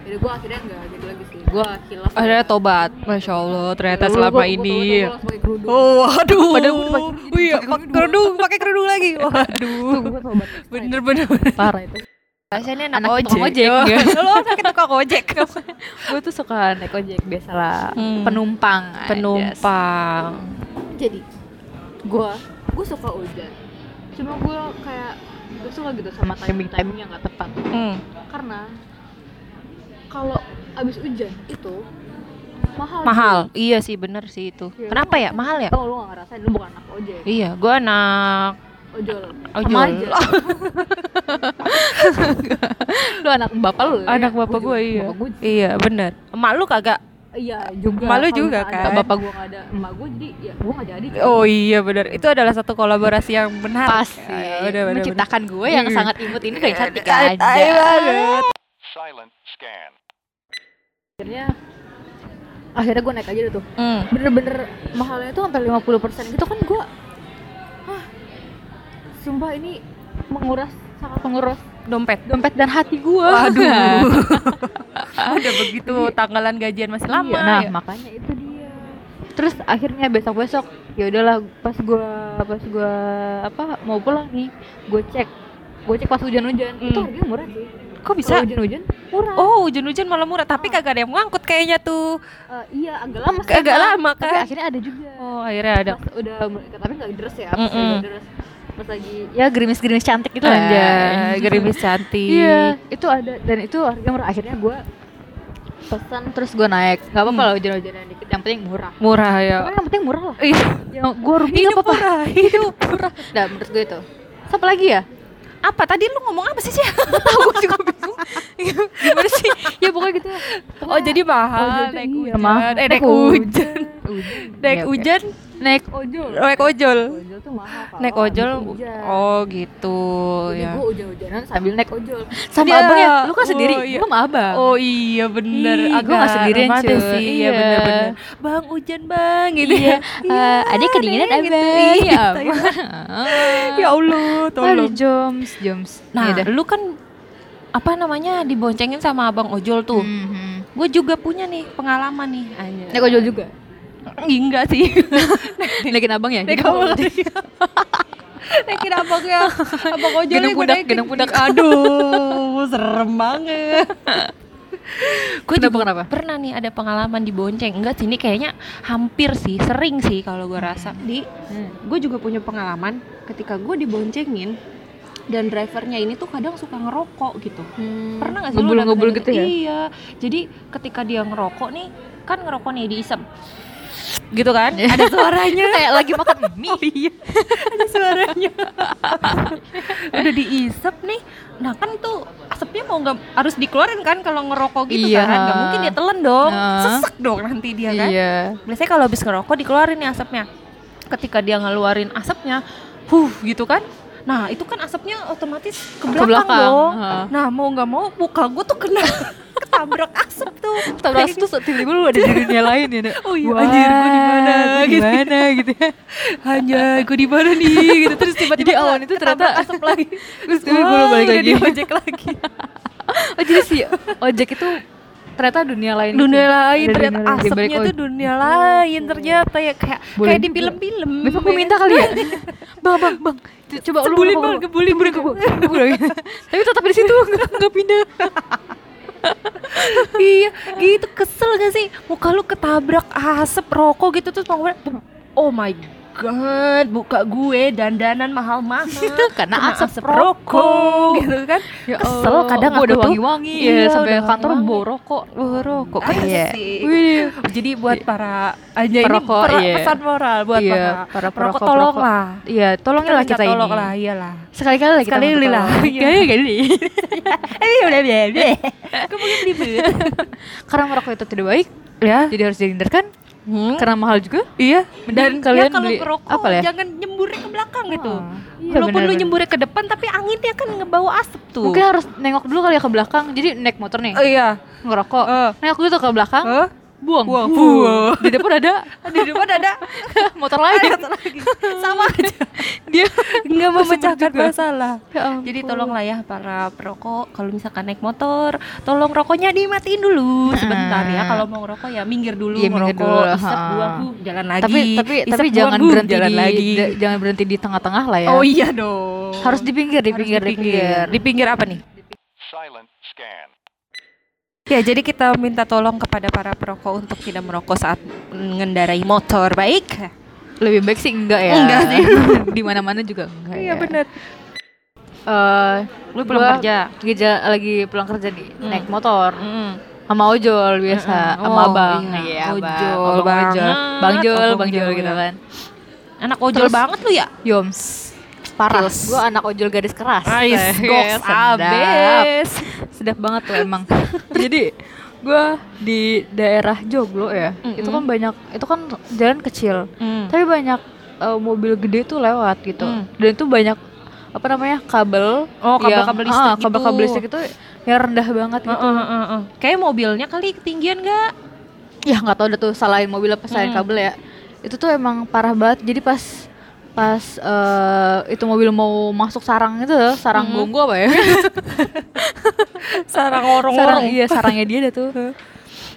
Jadi 0.04 0.16
gue 0.16 0.30
akhirnya 0.30 0.58
nggak 0.60 0.80
gitu 0.90 1.04
lagi 1.06 1.24
sih. 1.26 1.40
Gue 1.46 1.68
hilaf. 1.88 2.12
Akhirnya 2.12 2.42
tobat. 2.44 2.90
Masya 3.00 3.32
Allah, 3.34 3.68
ternyata 3.72 3.96
Ya, 3.96 4.04
gua- 4.04 4.14
selama 4.14 4.28
gua- 4.30 4.36
gua 4.36 4.46
ini. 4.50 4.78
gua 5.00 5.16
kerudung. 5.34 5.68
Oh, 5.70 5.92
waduh. 6.02 6.48
Padahal 6.52 6.74
gua 6.74 6.84
pakai- 6.84 7.04
Oh 7.24 7.40
iya, 7.40 7.56
pakai 7.56 7.64
kerudung. 7.64 7.92
kerudung, 7.94 8.32
pakai 8.36 8.58
kerudung 8.58 8.86
lagi. 8.86 9.10
Waduh. 9.22 9.96
Gua. 10.02 10.20
Bener 10.70 11.00
bener. 11.00 11.26
Parah 11.52 11.82
itu. 11.82 11.96
Ini 12.54 12.86
anak, 12.86 12.98
Anak 13.00 13.10
ojek. 13.16 13.40
ojek, 13.40 13.66
Oh, 13.66 13.82
ya. 13.82 13.98
Lo 14.14 14.30
anak 14.36 14.58
tukang 14.62 14.90
ojek. 14.94 15.24
Gue 16.06 16.20
tuh 16.20 16.30
suka 16.30 16.76
naik 16.76 16.92
ojek 16.92 17.18
biasalah. 17.24 17.90
Hmm. 17.92 18.22
Penumpang. 18.22 18.82
Penumpang. 19.06 20.38
jadi 20.94 21.18
gue 22.04 22.30
gue 22.74 22.84
suka 22.84 23.08
hujan 23.08 23.52
cuma 24.12 24.32
gue 24.36 24.56
kayak 24.80 25.12
gue 25.54 25.70
suka 25.70 25.90
gitu 25.92 26.10
sama 26.12 26.34
timing 26.36 26.68
timing 26.68 26.96
yang 26.96 27.08
gak 27.08 27.24
tepat 27.24 27.48
Hmm. 27.66 27.94
karena 28.28 28.60
kalau 30.08 30.38
abis 30.74 30.96
hujan 30.96 31.30
itu 31.44 31.74
mahal 32.74 33.02
Mahal. 33.02 33.38
Iya 33.52 33.78
sih, 33.78 33.94
bener 33.94 34.26
sih 34.26 34.50
itu. 34.50 34.66
Iya, 34.74 34.88
Kenapa 34.88 35.14
ya? 35.16 35.30
Mahal 35.30 35.58
ya? 35.60 35.70
oh 35.70 35.84
lu 35.84 35.94
gak 35.96 36.08
ngerasain 36.12 36.40
lu 36.40 36.50
bukan 36.50 36.68
anak 36.68 36.84
ojek 36.88 37.18
Iya, 37.24 37.50
gua 37.54 37.78
anak 37.78 38.50
ojol 38.92 39.22
ojol. 39.52 39.78
Aja. 39.80 40.08
lu 43.22 43.28
anak 43.28 43.50
bapak 43.54 43.84
lu 43.84 43.96
ya? 44.00 44.06
anak 44.08 44.32
bapak 44.32 44.58
Gua 44.58 44.66
gua 44.68 44.76
juga- 44.76 44.82
iya. 44.84 45.02
bapak 45.02 45.16
gua 45.16 45.28
Iya, 45.40 45.70
bener. 45.78 46.10
Emak 46.30 46.52
lu 46.54 46.64
kagak? 46.64 46.98
Iya 47.34 47.58
juga 47.75 48.04
Emak 48.04 48.16
lu 48.16 48.22
Kalau 48.25 48.31
juga, 48.36 48.58
kan? 48.64 48.94
bapak 48.94 49.16
gua 49.16 49.32
gak 49.32 49.46
ada 49.46 49.60
emak 49.69 49.92
gua 49.92 50.08
jadi 50.08 50.28
ya 50.38 50.52
gua 50.56 50.72
gak 50.75 50.88
jadi 50.88 51.06
Oh 51.20 51.42
iya 51.42 51.78
bener. 51.81 52.06
Itu 52.08 52.26
adalah 52.26 52.52
satu 52.52 52.72
kolaborasi 52.72 53.31
yang 53.32 53.50
benar. 53.58 53.86
Pasti. 53.86 54.31
Ya, 54.31 54.62
bener, 54.62 54.82
bener, 54.84 54.94
Menciptakan 55.00 55.42
gue 55.44 55.69
yang 55.69 55.86
Hmm. 55.86 55.96
sangat 55.96 56.16
imut 56.19 56.42
ini 56.42 56.56
kayak 56.56 56.76
cantik 56.76 57.02
bener. 57.02 57.36
aja. 57.36 58.42
Silent 58.86 59.32
scan. 59.50 59.92
akhirnya 61.14 61.44
akhirnya 62.72 63.02
gue 63.02 63.12
naik 63.14 63.28
aja 63.28 63.40
deh 63.40 63.52
tuh 63.52 63.64
Hmm. 63.75 64.00
bener-bener 64.08 64.56
mahalnya 64.92 65.31
tuh 65.31 65.46
sampai 65.46 65.62
50% 65.62 66.26
gitu 66.26 66.42
kan 66.42 66.58
gua 66.60 66.82
ah 67.86 68.02
sumpah 69.20 69.50
ini 69.52 69.78
menguras 70.26 70.74
menguras 71.20 71.61
Dompet. 71.84 72.17
Dompet 72.25 72.53
dan 72.55 72.67
hati 72.67 72.96
gue. 72.96 73.20
Waduh. 73.20 74.08
Udah 75.37 75.53
begitu 75.61 75.94
tanggalan 76.11 76.56
gajian 76.56 76.89
masih 76.89 77.06
lama. 77.06 77.29
Iya, 77.31 77.43
nah 77.43 77.61
ya. 77.61 77.70
makanya 77.70 78.11
itu 78.11 78.31
dia 78.32 78.53
terus 79.34 79.51
akhirnya 79.65 80.06
besok 80.06 80.39
besok 80.39 80.63
ya 80.94 81.11
udahlah 81.11 81.43
pas 81.58 81.75
gua 81.77 82.06
pas 82.39 82.63
gua 82.65 82.93
apa 83.43 83.82
mau 83.82 83.99
pulang 83.99 84.31
nih 84.31 84.46
gue 84.87 85.03
cek 85.08 85.27
gue 85.82 85.94
cek 85.99 86.06
pas 86.06 86.23
hujan-hujan 86.23 86.79
itu 86.79 86.94
Hmm. 86.94 87.03
harganya 87.03 87.27
murah 87.27 87.46
sih 87.49 87.67
Kok 87.99 88.15
bisa? 88.15 88.34
Hujan-hujan 88.39 88.82
murah 89.11 89.34
Oh, 89.34 89.65
hujan-hujan 89.65 90.06
malah 90.06 90.23
murah, 90.23 90.44
tapi 90.44 90.69
kagak 90.69 90.93
ada 90.93 91.01
yang 91.01 91.11
ngangkut 91.11 91.41
kayaknya 91.43 91.81
tuh. 91.81 92.20
Eh, 92.46 92.84
iya 92.84 93.01
agak 93.01 93.20
lama 93.23 93.41
sih 93.41 93.55
Agak 93.55 93.77
lama 93.77 94.11
tapi 94.13 94.29
kan. 94.31 94.43
akhirnya 94.44 94.65
ada 94.69 94.79
juga 94.79 95.08
Oh, 95.17 95.41
akhirnya 95.41 95.75
ada. 95.75 95.93
Pas 95.96 96.13
udah 96.15 96.34
tapi 96.79 96.93
nggak 96.94 97.11
deres 97.11 97.34
ya 97.34 97.51
pas 97.51 97.58
Mm-mm. 97.58 97.75
lagi 97.75 97.89
nggak 97.91 98.05
deres 98.06 98.25
pas 98.74 98.86
lagi 98.88 99.14
ya 99.31 99.46
gerimis-gerimis 99.46 100.02
cantik 100.02 100.31
gitu 100.31 100.43
lah. 100.43 100.56
Anjay, 100.56 101.38
gerimis 101.44 101.76
cantik. 101.76 102.28
Iya, 102.28 102.60
itu 102.88 103.06
ada 103.06 103.32
dan 103.38 103.58
itu 103.60 103.78
harganya 103.78 104.10
murah. 104.10 104.26
Akhirnya 104.26 104.54
gue 104.54 104.76
pesan 105.84 106.22
terus 106.32 106.50
gue 106.50 106.66
naik. 106.66 106.98
Gak 107.06 107.22
apa-apa 107.22 107.31
Hmm. 107.31 107.40
lah 107.40 107.52
hujan-hujanan 107.54 108.04
dikit. 108.08 108.26
Yang 108.26 108.40
penting 108.43 108.58
murah. 108.64 108.93
Murah 108.98 109.34
ya. 109.38 109.56
Pokoknya 109.60 109.74
yang 109.74 109.86
penting 109.86 110.02
murah 110.02 110.22
lah. 110.24 110.36
Iya. 110.40 110.64
Yang 110.90 111.08
gue 111.19 111.36
rugi 111.38 111.60
gak 111.60 111.72
apa-apa. 111.72 111.93
murah, 111.93 112.20
hidup 112.36 112.74
murah. 112.81 113.12
Nah, 113.31 113.44
menurut 113.46 113.69
gue 113.69 113.82
itu. 113.84 113.98
Siapa 114.44 114.64
lagi 114.64 114.86
ya? 114.88 115.02
Apa 115.60 115.82
tadi 115.86 116.04
lu 116.04 116.20
ngomong 116.20 116.44
apa 116.44 116.60
sih 116.60 116.69
sih? 116.70 116.84
Tahu 117.24 117.50
juga 117.58 117.76
bingung. 117.81 118.16
Gimana 118.94 119.28
sih? 119.31 119.48
ya 119.78 119.88
pokoknya 119.88 120.12
gitu. 120.14 120.28
Oh, 120.82 120.98
jadi 120.98 121.20
mahal 121.22 121.62
Oh, 121.62 121.72
jadi 121.81 121.93
naik 121.94 122.04
iya, 122.04 122.16
hujan. 122.20 122.36
mahal. 122.38 122.70
Eh, 122.70 122.74
naik 122.76 122.90
Naik 122.90 123.04
hujan. 123.04 123.81
Naik 124.60 124.76
Iya, 124.76 124.84
hujan, 124.84 125.20
Naik 125.64 125.84
ojol. 125.88 126.28
naik 126.36 126.60
ojol. 126.60 126.98
Ojol 127.16 127.38
tuh 127.40 127.52
mahal. 127.52 127.82
kalau 127.86 127.98
Naik 127.98 128.16
ojol. 128.18 128.50
hujan. 128.62 129.00
Oh, 129.02 129.38
gitu 129.46 129.98
Jadi 130.46 130.60
ya. 130.60 130.70
gue 130.70 130.84
hujan-hujanan 130.84 131.42
sambil 131.44 131.72
naik 131.72 131.90
ojol. 131.90 132.20
Sama 132.46 132.66
Dia- 132.66 132.78
abang 132.78 132.98
ya, 132.98 133.14
lu 133.24 133.32
kan 133.32 133.40
oh, 133.40 133.48
sendiri, 133.48 133.74
iya. 133.82 133.96
lu 133.96 134.04
sama 134.04 134.18
abang. 134.22 134.54
Oh 134.54 134.76
iya 134.76 135.24
bener, 135.26 135.78
Ih, 135.80 135.96
agak 135.96 136.12
nggak 136.12 136.30
sendirian, 136.30 136.68
cuy. 136.70 136.84
sih, 137.00 137.00
iya 137.16 137.32
Iya. 137.34 137.50
bener-bener 137.50 138.08
Bang 138.36 138.64
hujan 138.66 139.02
bang 139.04 139.48
gitu 139.54 139.74
Iya, 139.74 139.96
ya 140.20 140.36
eh, 140.60 140.60
adik 140.70 140.88
kedinginan 140.90 141.26
Dek, 141.26 141.32
abang. 141.32 141.44
gitu. 141.44 141.56
Ya 141.56 141.94
Iya. 141.96 142.22
Ya 143.80 143.88
Allah, 143.90 144.28
Aduh, 144.44 144.52
tolong 144.52 144.92
Joms, 144.92 145.50
Joms. 145.58 145.90
Nah, 146.10 146.30
Yaudah. 146.30 146.44
lu 146.46 146.62
kan 146.62 146.80
apa 147.70 147.90
namanya 147.92 148.42
diboncengin 148.42 148.98
sama 148.98 149.26
abang 149.26 149.48
ojol 149.48 149.80
tuh 149.80 150.00
Mhm. 150.00 150.52
Gue 150.72 150.88
juga 150.88 151.14
punya 151.14 151.44
nih 151.44 151.70
pengalaman 151.70 152.26
nih. 152.28 152.46
Naik 152.90 153.02
ojol 153.04 153.22
juga. 153.24 153.46
Enggak 154.22 154.70
sih. 154.70 154.94
Naikin 155.92 156.12
abang 156.14 156.30
ya? 156.30 156.42
Naik 156.46 156.62
abang. 156.62 156.94
Naikin 158.68 158.92
abangnya. 158.94 159.50
Abang 159.90 160.12
ojol 160.20 160.30
Gendong 160.30 160.54
naikin. 160.68 160.86
gendong 160.86 161.08
pundak. 161.10 161.30
Aduh, 161.32 162.62
serem 162.70 163.10
banget. 163.18 163.88
Gue 165.48 165.56
juga 165.56 165.80
kenapa? 165.80 166.04
pernah 166.06 166.36
nih 166.36 166.52
ada 166.60 166.68
pengalaman 166.68 167.24
di 167.24 167.32
bonceng. 167.32 167.72
Enggak 167.72 167.98
sih, 167.98 168.04
ini 168.04 168.20
kayaknya 168.20 168.52
hampir 168.84 169.32
sih, 169.32 169.56
sering 169.56 170.04
sih 170.04 170.20
kalau 170.20 170.44
gue 170.44 170.60
rasa. 170.60 170.92
Di, 170.92 171.24
gue 171.88 171.98
juga 171.98 172.20
punya 172.20 172.38
pengalaman 172.44 173.00
ketika 173.24 173.56
gue 173.56 173.80
diboncengin 173.80 174.54
dan 175.24 175.48
drivernya 175.48 175.96
ini 175.96 176.20
tuh 176.20 176.28
kadang 176.28 176.60
suka 176.60 176.76
ngerokok 176.76 177.32
gitu. 177.40 177.64
Pernah 178.20 178.38
gak 178.44 178.52
sih 178.52 178.60
lu 178.60 178.76
Ngebul-ngebul 178.76 179.08
dapetin 179.08 179.18
gitu 179.24 179.30
ya? 179.32 179.44
Iya. 179.44 179.80
Jadi 180.20 180.40
ketika 180.68 181.00
dia 181.00 181.24
ngerokok 181.24 181.68
nih, 181.72 181.86
kan 182.28 182.44
ngerokok 182.44 182.70
nih 182.76 182.84
diisep. 182.92 183.20
Gitu 184.34 184.50
kan? 184.50 184.74
Ada 184.74 185.06
suaranya. 185.06 185.67
Kayak 185.70 185.93
lagi 185.94 186.12
makan 186.12 186.36
mie. 186.58 186.70
Oh 186.70 186.81
iya, 186.82 187.12
ada 187.70 187.84
suaranya. 187.86 188.50
Udah 190.10 190.32
diisep 190.34 190.94
nih. 191.00 191.20
Nah 191.55 191.72
kan 191.72 191.94
itu 191.94 192.12
asapnya 192.50 192.82
mau 192.82 192.98
nggak 192.98 193.17
harus 193.32 193.55
dikeluarin 193.55 194.03
kan 194.03 194.19
kalau 194.20 194.43
ngerokok 194.44 194.91
gitu 194.91 195.06
Iya. 195.06 195.22
kan? 195.22 195.38
Nggak 195.38 195.56
mungkin 195.56 195.79
dia 195.81 195.94
telan 195.94 196.19
dong, 196.20 196.50
Nah. 196.50 196.82
sesek 196.82 197.14
dong 197.17 197.38
nanti 197.41 197.69
dia 197.72 197.91
kan. 197.94 198.08
Iya. 198.10 198.34
Biasanya 198.67 198.91
kalau 198.91 199.05
habis 199.06 199.22
ngerokok 199.22 199.55
dikeluarin 199.56 199.96
nih 199.96 200.10
asapnya. 200.10 200.44
Ketika 201.06 201.38
dia 201.38 201.56
ngeluarin 201.56 202.10
asapnya, 202.12 202.67
huh 203.06 203.31
gitu 203.41 203.64
kan? 203.64 203.86
Nah 204.24 204.48
itu 204.48 204.62
kan 204.62 204.81
asapnya 204.81 205.20
otomatis 205.28 205.76
ke 205.94 206.04
belakang, 206.04 206.28
belakang, 206.28 206.64
dong. 206.64 206.93
heeh. 206.94 207.22
Nah 207.28 207.46
mau 207.48 207.69
nggak 207.69 207.84
mau 207.86 208.08
muka 208.10 208.43
gue 208.46 208.64
tuh 208.64 208.78
kena 208.78 209.04
ketabrak 209.58 210.12
asap 210.19 210.52
tuh. 210.58 210.76
Tabrak 210.96 211.28
tuh 211.31 211.48
tiba-tiba 211.58 211.90
lu 211.90 212.02
ada 212.04 212.16
di 212.16 212.32
dunia 212.40 212.62
lain 212.70 212.86
ya. 212.88 213.00
Nak. 213.02 213.14
Oh 213.22 213.34
iya, 213.34 213.48
Wah, 213.48 213.60
anjir 213.60 213.84
gue 213.84 214.08
di 214.08 214.20
mana? 214.24 214.54
Gitu. 214.84 215.04
mana 215.04 215.40
gitu 215.52 215.70
ya. 215.74 215.88
hanya 216.48 216.82
gue 217.00 217.16
di 217.16 217.26
mana 217.26 217.50
nih 217.52 217.74
gitu 218.02 218.14
terus 218.16 218.34
tiba-tiba 218.34 218.62
Jadi 218.62 218.72
awan 218.74 218.98
itu 219.00 219.12
ketabrak 219.14 219.36
ternyata- 219.36 219.60
asap 219.62 219.81
lagi 219.82 220.06
Terus 220.43 220.60
tiba 220.62 220.81
gue 220.81 220.98
balik 221.06 221.28
lagi. 221.31 221.52
ojek 221.54 221.90
lagi 221.90 222.31
Oh 223.31 223.43
jadi 223.43 223.60
si 223.62 223.76
ojek 224.19 224.48
itu 224.50 224.69
ternyata 225.34 225.60
dunia 225.62 225.93
lain. 225.94 226.14
dunia 226.14 226.46
lain 226.46 226.86
Ada 226.86 226.94
ternyata 226.94 227.19
dunia 227.19 227.34
asapnya 227.36 227.76
tuh 227.76 227.84
oj- 227.86 228.00
dunia 228.00 228.32
lain 228.34 229.00
ternyata 229.04 229.56
ya 229.58 229.72
kayak 229.74 229.98
Boleh 230.14 230.28
kayak 230.31 230.40
di 230.40 230.48
film-film 230.50 231.12
Besok 231.22 231.40
gue 231.43 231.54
minta 231.54 231.74
kali 231.76 231.94
ya. 231.94 232.06
bang, 232.81 232.96
bang, 232.96 233.14
bang. 233.19 233.36
Coba 233.64 233.98
lu 234.06 234.14
ngerokok, 234.16 234.42
Bang, 234.42 234.58
kebulin, 234.60 234.94
kebulin, 234.94 235.34
kebulin. 235.60 235.98
Tapi 236.52 236.62
tetap 236.62 236.84
di 236.84 236.94
situ. 236.94 237.14
Nggak 237.32 237.72
pindah. 237.72 238.04
iya 240.20 240.50
gitu. 240.76 241.06
Kesel 241.16 241.50
gak 241.56 241.72
sih? 241.72 241.86
Muka 242.06 242.28
lu 242.30 242.44
ketabrak 242.44 243.08
asap 243.14 243.66
rokok 243.72 244.20
gitu 244.20 244.28
terus 244.30 244.46
mau 244.46 244.60
ngomong, 244.60 245.00
oh 245.32 245.48
my 245.48 245.72
god 246.14 246.86
buka 246.88 247.18
gue 247.22 247.62
dandanan 247.70 248.30
mahal-mahal 248.30 248.86
Karena 249.38 249.58
Kena 249.58 249.74
asap 249.74 249.98
rokok. 250.00 251.18
gitu 251.18 251.36
kan 251.44 251.60
Ya 251.84 251.96
Kesel 251.98 252.36
kadang 252.46 252.70
aku 252.72 252.82
udah 252.86 252.98
wangi-wangi 253.02 253.54
Iya, 253.60 253.74
ya 253.74 253.86
sampai 253.88 254.14
udah 254.14 254.22
kantor 254.24 254.50
bau 254.62 254.82
rokok. 254.84 255.22
Oh, 255.32 255.58
rokok 255.58 256.00
kan 256.00 256.14
Iya. 256.20 256.46
Wih. 256.80 257.22
Jadi 257.50 257.70
buat 257.74 257.98
para 258.00 258.54
aja 258.72 258.86
ini 258.94 259.04
Perokok, 259.04 259.42
per- 259.44 259.58
iya. 259.58 259.74
pesan 259.76 259.98
moral 260.00 260.38
buat 260.44 260.60
Iya, 260.60 260.72
para 260.72 260.92
para 261.04 261.28
perokok 261.28 261.34
perokok, 261.56 261.66
tolonglah. 261.66 262.24
Iya, 262.44 262.68
tolongilah 262.76 263.20
minta 263.20 263.32
kita, 263.32 263.44
tolong 263.44 263.66
ini. 263.66 263.76
lah, 263.76 263.90
iyalah. 263.94 264.34
Sekali-kali 264.50 264.92
lah 264.92 265.02
kita 265.02 265.16
Sekali 265.16 265.28
lah, 265.44 265.66
tolong. 265.66 265.84
iya. 265.84 266.00
Sekali-kali. 266.00 266.56
Eh, 267.64 267.80
udah 267.82 268.00
bebe. 268.02 268.48
Kemudian 269.10 269.40
ribet. 269.46 269.84
Karena 270.64 270.84
merokok 270.86 271.12
itu 271.12 271.24
tidak 271.26 271.46
baik, 271.46 271.66
ya. 271.98 272.28
jadi 272.28 272.42
harus 272.44 272.58
dihindarkan. 272.58 273.04
Hmm. 273.44 273.77
Karena 273.77 273.96
mahal 273.96 274.19
juga. 274.19 274.41
Iya. 274.56 274.89
Dan 275.05 275.44
kalian 275.44 275.69
ya 275.69 275.72
kalau 275.72 275.84
beli 275.84 276.01
ngerokok 276.01 276.31
apa 276.32 276.46
ya? 276.48 276.60
jangan 276.65 276.86
nyemburnya 276.96 277.39
ke 277.39 277.48
belakang 277.53 277.84
gitu. 277.93 278.13
Iya, 278.15 278.72
Walaupun 278.72 278.81
lu 278.81 278.89
benar-benar. 278.96 279.20
nyemburnya 279.20 279.48
ke 279.53 279.58
depan 279.60 279.82
tapi 279.84 280.06
anginnya 280.08 280.55
kan 280.56 280.69
ngebawa 280.74 281.10
asap 281.20 281.41
tuh. 281.53 281.65
Mungkin 281.69 281.84
harus 281.84 282.05
nengok 282.17 282.44
dulu 282.48 282.58
kali 282.65 282.74
ya 282.74 282.82
ke 282.82 282.91
belakang. 282.91 283.24
Jadi 283.36 283.48
naik 283.55 283.77
motor 283.77 284.01
nih, 284.01 284.13
Oh 284.17 284.24
iya. 284.24 284.56
ngerokok. 284.81 285.24
Eh. 285.29 285.51
Nengok 285.60 285.77
dulu 285.77 285.89
tuh 285.93 286.01
ke 286.01 286.08
belakang, 286.10 286.44
Hah? 286.44 286.67
Buang. 287.05 287.25
Buang. 287.25 287.49
Buang. 287.49 288.13
Di 288.19 288.31
depan 288.31 288.53
ada 288.55 288.73
Di 289.15 289.20
depan 289.23 289.46
ada 289.46 289.73
motor 290.41 290.58
lain. 290.58 290.81
satu 290.91 291.08
lagi. 291.08 291.39
Sama 291.79 292.05
aja. 292.08 292.32
Dia 292.93 293.06
Nggak 293.44 293.70
memecahkan 293.73 294.31
juga. 294.31 294.43
masalah. 294.49 294.94
Ya 295.11 295.20
ampun. 295.25 295.44
Jadi 295.44 295.61
tolonglah 295.63 296.03
ya 296.03 296.17
para 296.23 296.70
perokok 296.70 297.31
kalau 297.31 297.51
misalkan 297.51 297.84
naik 297.84 298.01
motor, 298.01 298.56
tolong 298.82 299.11
rokoknya 299.11 299.51
dimatiin 299.51 300.01
dulu 300.01 300.55
sebentar 300.55 301.05
ya. 301.06 301.23
Kalau 301.27 301.44
mau 301.44 301.63
ngerokok 301.63 301.91
ya 301.91 302.03
minggir 302.03 302.34
dulu 302.34 302.56
Iya, 302.56 302.69
minggir 302.69 302.96
ngerokok, 302.96 303.06
dulu, 303.20 303.37
isep 303.37 303.58
buang, 303.69 303.94
huh, 303.94 304.13
jalan 304.23 304.46
lagi. 304.46 304.63
tapi 304.63 304.81
tapi 304.94 305.15
Isep, 305.20 305.31
tapi 305.31 305.44
buang, 305.44 305.55
jangan 305.55 305.79
huh, 305.79 305.87
berhenti 305.87 306.13
jalan 306.13 306.27
di 306.27 306.34
lagi. 306.34 306.69
da- 306.73 306.93
jangan 306.96 307.17
berhenti 307.19 307.44
di 307.44 307.56
tengah-tengah 307.56 308.05
lah 308.05 308.19
ya. 308.20 308.29
Oh 308.31 308.43
iya 308.43 308.69
dong. 308.70 309.32
Harus 309.37 309.61
di 309.61 309.70
pinggir, 309.70 310.01
di 310.01 310.13
pinggir, 310.13 310.41
di 310.41 310.49
pinggir. 310.51 311.05
Di 311.06 311.19
pinggir 311.20 311.46
apa 311.46 311.65
nih? 311.65 311.81
Silent 312.44 312.89
scan. 313.06 313.49
Ya, 314.64 314.80
jadi 314.80 315.04
kita 315.04 315.36
minta 315.36 315.68
tolong 315.68 316.00
kepada 316.00 316.32
para 316.32 316.56
perokok 316.56 317.04
untuk 317.04 317.20
tidak 317.20 317.44
merokok 317.44 317.76
saat 317.76 318.00
mengendarai 318.32 319.04
motor, 319.04 319.52
baik? 319.52 319.84
Lebih 320.56 320.80
baik 320.80 320.96
sih 320.96 321.12
enggak 321.12 321.36
ya. 321.36 321.52
Enggak 321.52 321.80
sih. 321.84 322.00
di 322.48 322.62
mana-mana 322.64 323.04
juga 323.04 323.28
enggak 323.28 323.60
Iya 323.60 323.68
ya. 323.68 323.74
benar. 323.76 324.04
Eh, 325.20 325.76
Lu 326.16 326.24
pulang 326.24 326.56
kerja. 326.56 326.88
Geja 326.96 327.44
lagi 327.44 327.84
pulang 327.84 328.08
kerja 328.08 328.32
nih, 328.32 328.56
Hmm. 328.56 328.72
naik 328.72 328.88
motor 328.88 329.36
Mm. 329.36 329.70
sama 330.08 330.32
ojol 330.32 330.72
biasa, 330.80 331.12
Mm-mm. 331.12 331.44
sama 331.44 331.60
Oh, 331.60 331.68
abang. 331.68 332.02
iya. 332.08 332.20
Iya, 332.24 332.44
Ojol 332.48 332.64
abang, 332.64 333.04
abang 333.04 333.20
banget. 333.20 333.52
ojol. 333.52 333.72
Bang 334.00 334.16
Jol, 334.24 334.32
Abang 334.48 334.56
Bang 334.56 334.70
Jol 334.72 334.90
gitu 334.96 335.04
ya. 335.04 335.16
kan. 335.20 335.34
Anak 336.24 336.38
ojol 336.40 336.64
Terus- 336.64 336.72
banget 336.72 336.98
lu 337.04 337.10
ya? 337.12 337.26
Yoms. 337.44 337.80
Parah. 338.55 338.87
Gue 338.87 339.19
anak 339.19 339.43
ojol 339.43 339.69
garis 339.69 339.91
keras. 339.91 340.23
Ais, 340.25 340.55
Eh, 340.55 340.75
goks 340.81 341.19
sedap. 341.19 341.58
abis. 341.58 342.51
Sedap 342.91 343.19
banget 343.19 343.43
tuh 343.44 343.56
emang. 343.56 343.82
Jadi 344.37 344.70
gue 345.19 345.44
di 345.81 346.01
daerah 346.31 346.79
Joglo 346.81 347.29
ya, 347.29 347.56
Mm-mm. 347.56 347.75
itu 347.75 347.89
kan 347.89 348.03
banyak, 348.03 348.34
itu 348.53 348.65
kan 348.65 348.79
jalan 349.11 349.41
kecil, 349.41 349.77
Mm. 349.96 350.29
tapi 350.29 350.44
banyak 350.44 350.81
eh, 351.17 351.39
mobil 351.39 351.73
gede 351.77 352.05
tuh 352.05 352.19
lewat 352.19 352.61
gitu, 352.63 352.84
Mm. 352.84 353.03
dan 353.17 353.29
itu 353.32 353.44
banyak 353.44 353.79
apa 354.31 354.46
namanya 354.46 354.79
kabel, 354.84 355.49
Oh, 355.58 355.79
yang- 355.81 356.05
kabel-kabel 356.05 356.25
listrik 356.27 356.44
ah, 356.44 356.56
kabel-kabel 356.58 356.93
gitu. 356.93 357.05
listrik 357.08 357.25
itu 357.27 357.39
yang 357.84 357.99
rendah 358.03 358.29
banget 358.29 358.61
gitu. 358.63 358.77
Heeh, 358.77 358.94
heeh, 358.94 359.23
heeh. 359.25 359.41
Kayak 359.56 359.79
mobilnya 359.81 360.27
kali 360.27 360.49
ketinggian 360.53 360.99
gak? 361.01 361.31
Ya 362.05 362.17
nggak 362.19 362.37
tahu 362.37 362.46
udah 362.51 362.61
tuh 362.61 362.73
salahin 362.73 363.08
mobil 363.08 363.31
apa 363.31 363.46
salahin 363.46 363.70
Mm. 363.70 363.79
kabel 363.79 363.96
ya. 363.96 364.13
Itu 364.61 364.77
tuh 364.77 364.91
emang 364.91 365.25
parah 365.25 365.53
banget. 365.53 365.81
Jadi 365.82 366.01
pas 366.01 366.20
pas 366.94 367.19
eh, 367.36 368.19
itu 368.31 368.44
mobil 368.44 368.70
mau 368.70 368.89
masuk 369.10 369.43
sarang 369.43 369.82
itu 369.82 369.91
sarang 370.17 370.46
Mm. 370.46 370.55
gonggo 370.56 370.81
apa 370.84 370.96
ya? 370.96 371.08
Sarang 373.06 373.43
sarang 373.43 373.44
orang-orang. 373.44 374.03
iya 374.08 374.24
sarangnya 374.27 374.65
dia 374.65 374.79
dah 374.81 374.93
tuh. 374.93 375.10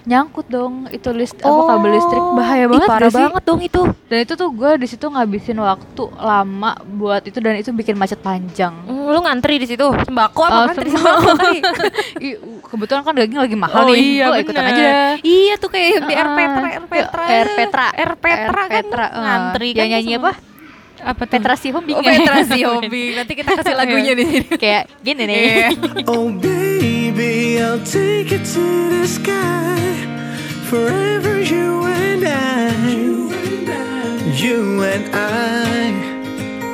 Nyangkut 0.00 0.48
dong 0.48 0.88
itu 0.88 1.04
list 1.12 1.36
Oh. 1.38 1.68
apa 1.68 1.76
kabel 1.76 1.90
listrik 1.92 2.24
bahaya 2.32 2.64
Ih, 2.64 2.66
banget 2.66 2.88
parah 2.88 3.00
gak 3.02 3.12
sih? 3.12 3.20
banget 3.20 3.42
dong 3.44 3.60
itu. 3.60 3.82
Dan 4.08 4.18
itu 4.18 4.32
tuh 4.34 4.48
gue 4.50 4.70
di 4.74 4.86
situ 4.88 5.04
ngabisin 5.04 5.58
waktu 5.58 6.04
lama 6.16 6.70
buat 6.88 7.22
itu 7.22 7.38
dan 7.38 7.54
itu 7.54 7.68
bikin 7.70 7.92
macet 7.94 8.16
panjang. 8.18 8.72
Mm, 8.82 9.04
lu 9.06 9.20
ngantri 9.20 9.58
di 9.58 9.66
situ 9.66 9.84
sembako 9.84 10.40
apa 10.40 10.50
Oh, 10.50 10.60
ngantri 10.64 10.88
sembako. 10.88 11.28
Ih, 12.24 12.34
kebetulan 12.64 13.02
kan 13.02 13.12
daging 13.12 13.36
lagi 13.38 13.54
mahal 13.54 13.84
Oh 13.84 13.92
nih. 13.92 14.00
iya, 14.00 14.24
Gua 14.26 14.38
ikutan 14.40 14.64
aja. 14.64 14.86
Iya 15.20 15.54
tuh 15.56 15.68
kayak 15.68 15.86
di 16.00 16.14
Ah, 16.16 16.24
R 16.24 16.28
Petra, 16.32 16.68
R 16.72 16.84
Petra, 16.88 17.24
R 17.28 17.48
Petra. 17.52 17.86
R 17.92 18.12
Petra 18.16 18.64
kan 18.66 18.84
eh. 19.12 19.20
ngantri 19.20 19.68
kan 19.70 19.78
Yang 19.78 19.90
nyanyi 19.92 20.12
apa? 20.16 20.32
Apa 21.00 21.22
tuh? 21.24 21.32
Petra 21.38 21.54
Sihombing. 21.54 21.96
Oh, 21.96 22.02
Petra 22.02 22.42
si 22.42 22.60
hobi. 22.60 23.14
Nanti 23.14 23.32
kita 23.34 23.50
kasih 23.54 23.74
lagunya 23.74 24.12
di 24.12 24.24
sini. 24.24 24.48
Kayak 24.62 24.82
gini 25.00 25.22
nih. 25.24 25.42
Oh 26.10 26.28
baby, 26.32 27.58
I'll 27.58 27.82
take 27.82 28.30
it 28.30 28.44
to 28.48 28.64
the 28.90 29.04
sky. 29.04 29.78
Forever 30.66 31.38
you 31.38 31.86
and 31.86 32.22
I. 32.22 32.74
You 34.32 34.82
and 34.82 35.06
I. 35.10 35.90